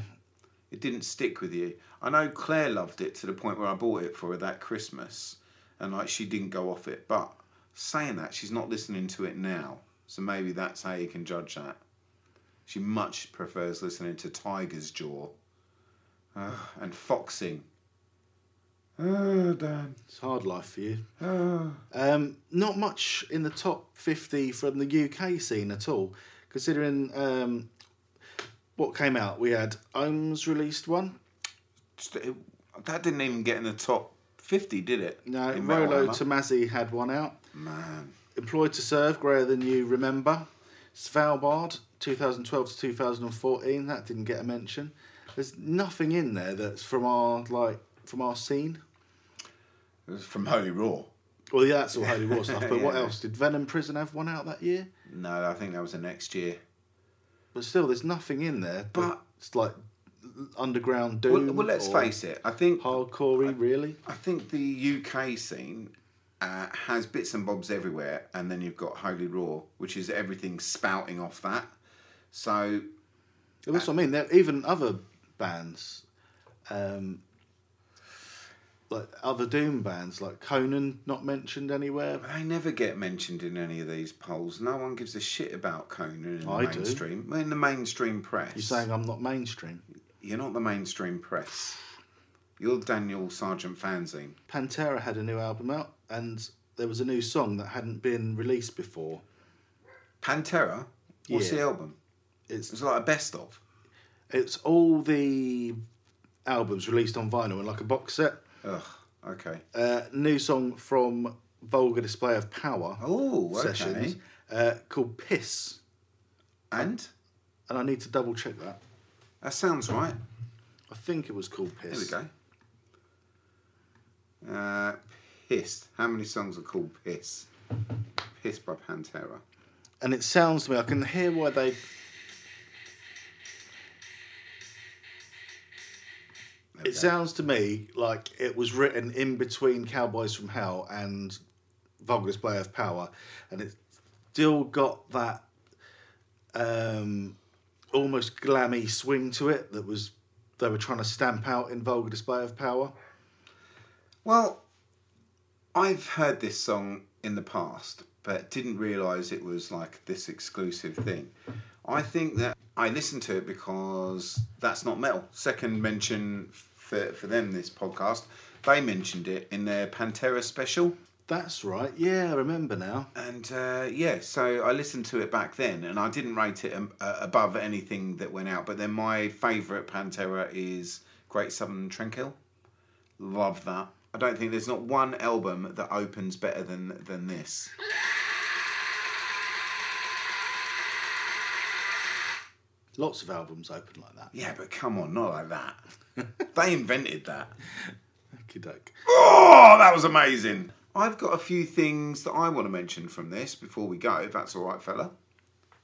[0.70, 1.74] It didn't stick with you.
[2.00, 4.60] I know Claire loved it to the point where I bought it for her that
[4.60, 5.36] Christmas,
[5.80, 7.08] and like she didn't go off it.
[7.08, 7.32] But
[7.74, 11.56] saying that, she's not listening to it now, so maybe that's how you can judge
[11.56, 11.76] that.
[12.64, 15.28] She much prefers listening to Tiger's Jaw
[16.36, 16.50] uh,
[16.80, 17.64] and Foxing.
[19.00, 19.94] Oh, Dan.
[20.06, 20.98] it's hard life for you.
[21.22, 21.72] Oh.
[21.94, 26.14] Um, not much in the top 50 from the UK scene at all,
[26.48, 27.70] considering um,
[28.76, 29.38] what came out.
[29.38, 31.18] We had Ohms released one.
[32.84, 35.20] That didn't even get in the top 50, did it?
[35.26, 36.12] No, In Metal Rolo Hammer?
[36.12, 37.36] Tomassi had one out.
[37.54, 38.12] Man.
[38.36, 40.46] Employed to Serve, Greyer Than You Remember.
[40.94, 43.86] Svalbard, 2012 to 2014.
[43.86, 44.92] That didn't get a mention.
[45.36, 48.78] There's nothing in there that's from our like from our scene.
[50.08, 51.04] It was from Holy Roar.
[51.52, 52.64] Well, yeah, that's all Holy Roar stuff.
[52.68, 53.20] But what else?
[53.20, 54.88] Did Venom Prison have one out that year?
[55.12, 56.56] No, I think that was the next year.
[57.54, 58.88] But still, there's nothing in there.
[58.92, 59.72] But- it's like
[60.56, 61.54] underground Well, doom.
[61.56, 62.40] well let's or face it.
[62.44, 63.56] I think hardcore.
[63.56, 63.96] Really?
[64.06, 65.90] I think the UK scene
[66.40, 70.58] uh, has bits and bobs everywhere, and then you've got Holy Roar, which is everything
[70.58, 71.66] spouting off that.
[72.30, 72.82] So
[73.66, 74.10] Well, that's what I mean.
[74.10, 74.96] There, even other
[75.38, 76.04] bands,
[76.70, 77.22] um,
[78.90, 82.18] like other doom bands, like Conan, not mentioned anywhere.
[82.18, 84.60] they never get mentioned in any of these polls.
[84.60, 86.78] No one gives a shit about Conan in the I do.
[86.80, 87.26] mainstream.
[87.28, 89.82] Well, In the mainstream press, You're saying I'm not mainstream.
[90.22, 91.76] you're not the mainstream press.
[92.58, 94.32] You're Daniel Sargent fanzine.
[94.48, 98.36] Pantera had a new album out, and there was a new song that hadn't been
[98.36, 99.20] released before.
[100.22, 100.86] Pantera.
[101.28, 101.56] What's Yeah.
[101.56, 101.94] the album?
[102.48, 103.60] It's It's like a best of.
[104.30, 105.74] it's all the
[106.46, 108.34] albums released on vinyl in like a box set.
[108.64, 108.82] Ugh.
[109.26, 109.60] Okay.
[109.74, 113.68] Uh, new song from Vulgar Display of Power Oh, okay.
[113.68, 114.16] sessions
[114.50, 115.80] uh, called Piss,
[116.72, 117.06] And
[117.68, 118.80] and I need to double check that.
[119.42, 120.14] that sounds right.
[120.90, 122.08] I think it was called Piss.
[122.08, 122.26] There we
[124.48, 124.54] go.
[124.58, 124.92] Uh,
[125.48, 125.88] Pissed.
[125.96, 127.46] How many songs are called Piss?
[128.42, 129.40] Piss by Pantera.
[130.00, 131.74] And it sounds to me, I can hear why they.
[136.84, 141.36] It sounds to me like it was written in between Cowboys from Hell and
[142.00, 143.10] Vulgar Display of Power,
[143.50, 143.74] and it
[144.32, 145.42] still got that
[146.54, 147.36] um,
[147.92, 150.12] almost glammy swing to it that was
[150.58, 152.92] they were trying to stamp out in Vulgar Display of Power.
[154.24, 154.62] Well,
[155.74, 160.96] I've heard this song in the past, but didn't realise it was like this exclusive
[160.96, 161.30] thing.
[161.86, 165.24] I think that I listened to it because that's not metal.
[165.32, 168.26] Second mention for, for them this podcast.
[168.64, 170.96] They mentioned it in their Pantera special.
[171.26, 171.92] That's right.
[171.96, 173.08] Yeah, I remember now.
[173.16, 176.72] And uh, yeah, so I listened to it back then, and I didn't rate it
[176.72, 178.64] um, uh, above anything that went out.
[178.64, 182.32] But then my favourite Pantera is Great Southern Trendkill.
[183.18, 183.88] Love that.
[184.14, 187.68] I don't think there's not one album that opens better than than this.
[192.98, 194.30] Lots of albums open like that.
[194.32, 195.76] Yeah, but come on, not like that.
[196.56, 197.48] they invented that.
[198.40, 198.92] Okey doke.
[199.08, 200.72] Oh, that was amazing.
[200.96, 204.16] I've got a few things that I want to mention from this before we go,
[204.16, 205.12] if that's all right, fella.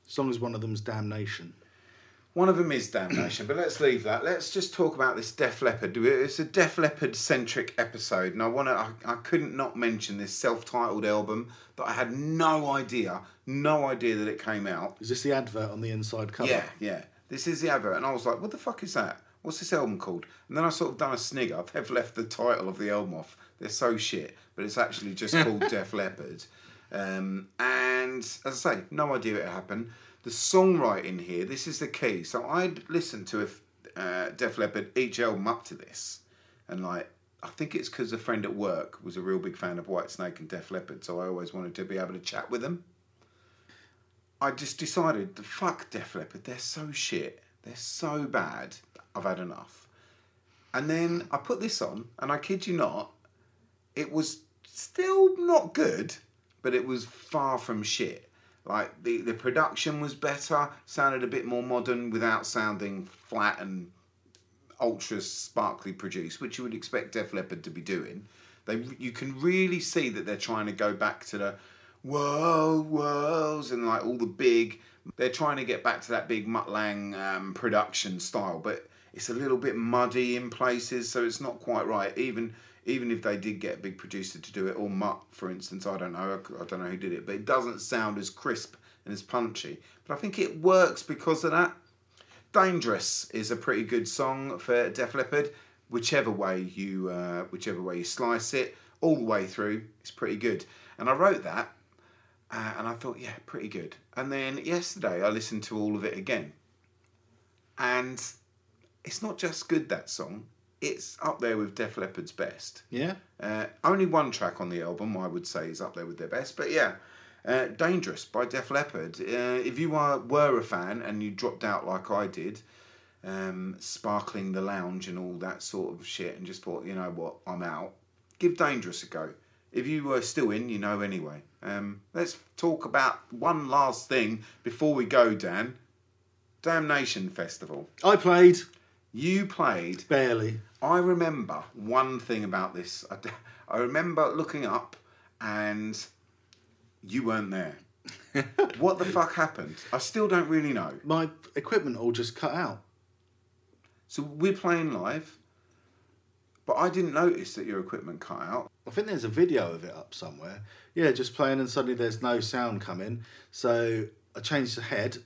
[0.08, 1.54] As long as one of them's Damnation.
[2.34, 4.24] One of them is Damnation, but let's leave that.
[4.24, 5.96] Let's just talk about this Def Leppard.
[5.96, 8.72] It's a Def Leppard centric episode, and I want to.
[8.72, 14.16] I, I couldn't not mention this self-titled album that I had no idea, no idea
[14.16, 14.96] that it came out.
[15.00, 16.50] Is this the advert on the inside cover?
[16.50, 17.04] Yeah, yeah.
[17.28, 19.20] This is the advert, and I was like, "What the fuck is that?
[19.44, 20.26] what's this album called?
[20.48, 21.62] And then I sort of done a snigger.
[21.72, 23.36] They've left the title of the album off.
[23.60, 26.44] They're so shit, but it's actually just called Def Leppard.
[26.90, 29.90] Um, and as I say, no idea it happened.
[30.24, 32.24] The songwriting here, this is the key.
[32.24, 36.20] So I'd listened to a, uh, Def Leppard each album up to this,
[36.66, 37.10] and like
[37.42, 40.10] I think it's because a friend at work was a real big fan of White
[40.10, 42.84] Snake and Def Leppard, so I always wanted to be able to chat with them.
[44.40, 48.76] I just decided, the fuck Def Leppard, they're so shit, they're so bad.
[49.14, 49.86] I've had enough.
[50.72, 53.12] And then I put this on, and I kid you not,
[53.94, 56.16] it was still not good,
[56.62, 58.30] but it was far from shit.
[58.64, 63.90] Like the, the production was better, sounded a bit more modern without sounding flat and
[64.80, 68.26] ultra sparkly produced, which you would expect Def Leppard to be doing.
[68.66, 71.54] They you can really see that they're trying to go back to the
[72.02, 74.80] whoa whoas and like all the big.
[75.16, 79.28] They're trying to get back to that big Mutt Lange um, production style, but it's
[79.28, 82.16] a little bit muddy in places, so it's not quite right.
[82.18, 82.54] Even
[82.84, 85.86] even if they did get a big producer to do it, or Mutt, for instance,
[85.86, 88.76] I don't know, I don't know who did it, but it doesn't sound as crisp
[89.06, 89.78] and as punchy.
[90.06, 91.72] But I think it works because of that.
[92.52, 95.50] Dangerous is a pretty good song for Def Leppard.
[95.88, 100.36] Whichever way you uh, whichever way you slice it, all the way through, it's pretty
[100.36, 100.64] good.
[100.98, 101.72] And I wrote that,
[102.50, 103.96] uh, and I thought, yeah, pretty good.
[104.16, 106.52] And then yesterday I listened to all of it again,
[107.78, 108.20] and
[109.04, 110.46] it's not just good that song.
[110.80, 112.82] It's up there with Def Leppard's best.
[112.90, 113.14] Yeah.
[113.40, 116.28] Uh, only one track on the album, I would say, is up there with their
[116.28, 116.56] best.
[116.56, 116.96] But yeah,
[117.44, 119.20] uh, Dangerous by Def Leppard.
[119.20, 122.60] Uh, if you are, were a fan and you dropped out like I did,
[123.22, 127.10] um, sparkling the lounge and all that sort of shit, and just thought, you know
[127.10, 127.92] what, I'm out,
[128.38, 129.30] give Dangerous a go.
[129.72, 131.42] If you were still in, you know anyway.
[131.62, 135.76] Um, let's talk about one last thing before we go, Dan.
[136.62, 137.88] Damnation Festival.
[138.02, 138.58] I played
[139.16, 140.60] You played barely.
[140.82, 143.04] I remember one thing about this.
[143.08, 143.30] I, d-
[143.68, 144.96] I remember looking up
[145.40, 145.96] and
[147.06, 147.76] you weren't there.
[148.80, 149.76] what the fuck happened?
[149.92, 150.94] I still don't really know.
[151.04, 152.82] My equipment all just cut out.
[154.08, 155.38] So we're playing live,
[156.66, 158.68] but I didn't notice that your equipment cut out.
[158.84, 160.62] I think there's a video of it up somewhere.
[160.96, 163.22] Yeah, just playing and suddenly there's no sound coming.
[163.52, 165.18] So I changed the head.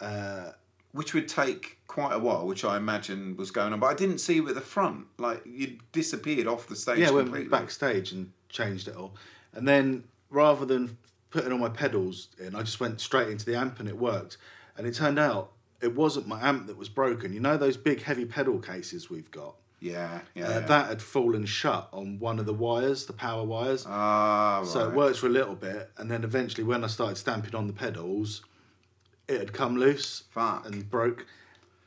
[0.00, 0.52] Uh,
[0.94, 3.80] Which would take quite a while, which I imagine was going on.
[3.80, 5.06] But I didn't see you at the front.
[5.18, 9.14] Like you disappeared off the stage yeah, went backstage and changed it all.
[9.52, 10.96] And then rather than
[11.30, 14.38] putting all my pedals in, I just went straight into the amp and it worked.
[14.76, 17.32] And it turned out it wasn't my amp that was broken.
[17.32, 19.56] You know those big heavy pedal cases we've got?
[19.80, 20.46] Yeah, yeah.
[20.46, 20.58] Uh, yeah.
[20.60, 23.84] That had fallen shut on one of the wires, the power wires.
[23.86, 24.66] Ah, right.
[24.66, 27.66] So it worked for a little bit, and then eventually, when I started stamping on
[27.66, 28.42] the pedals,
[29.28, 30.66] it had come loose Fuck.
[30.66, 31.26] and broke.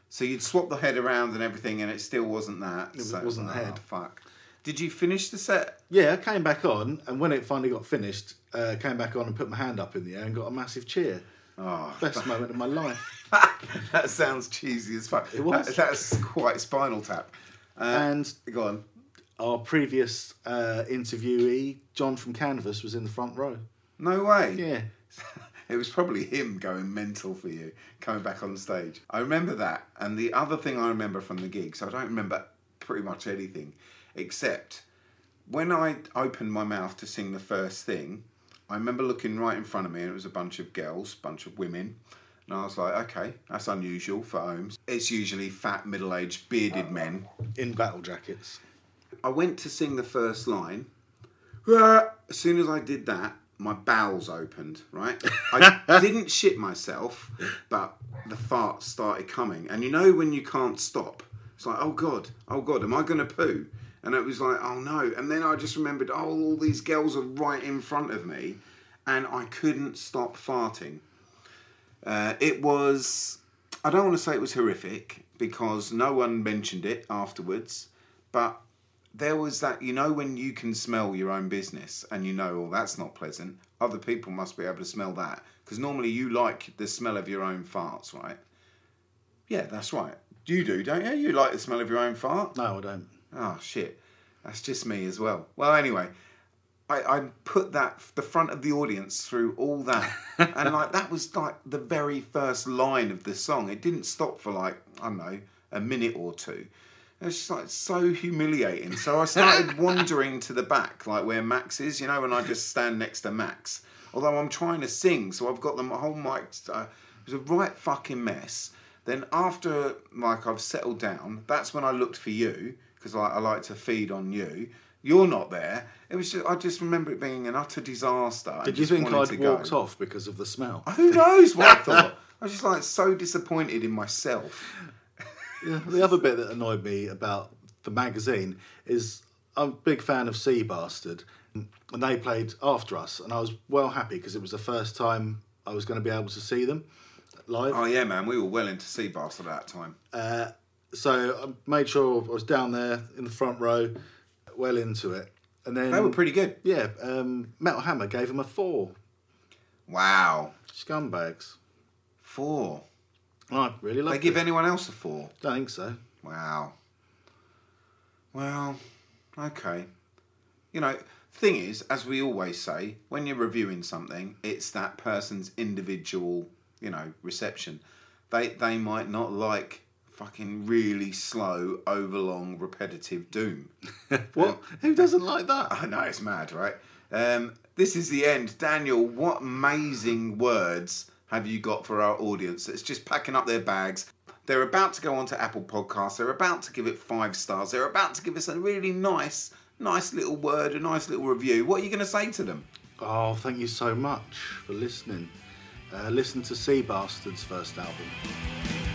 [0.10, 2.96] So you'd swap the head around and everything, and it still wasn't that.
[2.96, 3.80] It so, wasn't the oh, head.
[3.80, 4.22] Fuck.
[4.64, 5.80] Did you finish the set?
[5.90, 9.28] Yeah, I came back on, and when it finally got finished, uh, came back on
[9.28, 11.22] and put my hand up in the air and got a massive cheer.
[11.58, 13.26] Oh, Best moment of my life.
[13.92, 15.34] that sounds cheesy as fuck.
[15.34, 15.68] It was.
[15.68, 17.32] That- that's quite Spinal Tap.
[17.80, 18.84] Uh, and go on.
[19.40, 23.58] our previous uh, interviewee, John from Canvas, was in the front row.
[24.00, 24.56] No way.
[24.58, 24.82] Yeah.
[25.70, 29.02] It was probably him going mental for you, coming back on stage.
[29.10, 29.86] I remember that.
[29.98, 32.46] And the other thing I remember from the gig, so I don't remember
[32.80, 33.74] pretty much anything,
[34.16, 34.84] except
[35.50, 38.24] when I opened my mouth to sing the first thing,
[38.70, 41.16] I remember looking right in front of me and it was a bunch of girls,
[41.16, 41.96] bunch of women.
[42.48, 44.78] And I was like, okay, that's unusual for Ohms.
[44.88, 47.28] It's usually fat, middle aged, bearded men.
[47.58, 48.60] In battle jackets.
[49.24, 50.86] I went to sing the first line.
[51.68, 55.22] As soon as I did that, my bowels opened, right?
[55.54, 57.32] I didn't shit myself,
[57.70, 57.98] but
[58.28, 59.68] the fart started coming.
[59.70, 61.24] And you know when you can't stop?
[61.56, 63.66] It's like, oh God, oh God, am I going to poo?
[64.04, 65.12] And it was like, oh no.
[65.18, 68.58] And then I just remembered, oh, all these girls are right in front of me.
[69.08, 71.00] And I couldn't stop farting.
[72.06, 73.40] Uh, it was,
[73.84, 77.88] I don't want to say it was horrific because no one mentioned it afterwards,
[78.32, 78.62] but
[79.18, 82.68] there was that, you know, when you can smell your own business and you know,
[82.68, 86.30] oh, that's not pleasant, other people must be able to smell that because normally you
[86.30, 88.38] like the smell of your own farts, right?
[89.48, 90.16] Yeah, that's right.
[90.46, 91.14] You do, don't you?
[91.14, 92.56] You like the smell of your own fart?
[92.56, 93.08] No, I don't.
[93.36, 94.00] Oh shit,
[94.44, 95.48] that's just me as well.
[95.58, 96.08] Well, anyway,
[96.90, 101.12] I, I put that the front of the audience through all that, and like that
[101.12, 103.70] was like the very first line of the song.
[103.70, 105.40] It didn't stop for like I don't know
[105.72, 106.68] a minute or two.
[107.20, 108.96] It was just like so humiliating.
[108.96, 112.44] So I started wandering to the back, like where Max is, you know, and I
[112.44, 113.82] just stand next to Max.
[114.14, 116.46] Although I'm trying to sing, so I've got the whole mic.
[116.72, 116.86] Uh,
[117.26, 118.72] it was a right fucking mess.
[119.06, 123.40] Then after like I've settled down, that's when I looked for you because I, I
[123.40, 124.70] like to feed on you.
[125.02, 125.88] You're not there.
[126.10, 128.62] It was just I just remember it being an utter disaster.
[128.66, 129.54] Did you think wanted I'd to go.
[129.56, 130.84] walked off because of the smell?
[130.96, 132.20] Who knows what I thought?
[132.42, 134.74] I was just like so disappointed in myself.
[135.66, 139.24] Yeah, the other bit that annoyed me about the magazine is
[139.56, 143.54] I'm a big fan of Sea Bastard, and they played after us, and I was
[143.70, 146.40] well happy because it was the first time I was going to be able to
[146.40, 146.86] see them
[147.48, 147.74] live.
[147.76, 149.96] Oh yeah, man, we were well into Sea Bastard at that time.
[150.94, 153.94] So I made sure I was down there in the front row,
[154.56, 155.32] well into it,
[155.66, 156.56] and then They were pretty good.
[156.64, 158.92] Yeah, um, Metal Hammer gave them a four.
[159.88, 161.56] Wow, Scumbags.
[162.22, 162.84] four.
[163.52, 165.30] I really love They give anyone else a four.
[165.42, 165.96] Don't think so.
[166.24, 166.74] Wow.
[168.34, 168.78] Well,
[169.38, 169.86] okay.
[170.74, 170.98] You know,
[171.32, 176.48] thing is, as we always say, when you're reviewing something, it's that person's individual,
[176.82, 177.80] you know, reception.
[178.30, 179.82] They they might not like
[180.12, 183.70] fucking really slow, overlong, repetitive doom.
[184.34, 184.60] What?
[184.82, 185.68] Who doesn't like that?
[185.72, 186.76] I know it's mad, right?
[187.12, 189.06] Um, this is the end, Daniel.
[189.06, 194.12] What amazing words have you got for our audience that's just packing up their bags?
[194.46, 196.18] They're about to go onto Apple Podcasts.
[196.18, 197.72] They're about to give it five stars.
[197.72, 201.66] They're about to give us a really nice, nice little word, a nice little review.
[201.66, 202.66] What are you going to say to them?
[203.00, 205.30] Oh, thank you so much for listening.
[205.94, 208.87] Uh, listen to Sea Bastard's first album.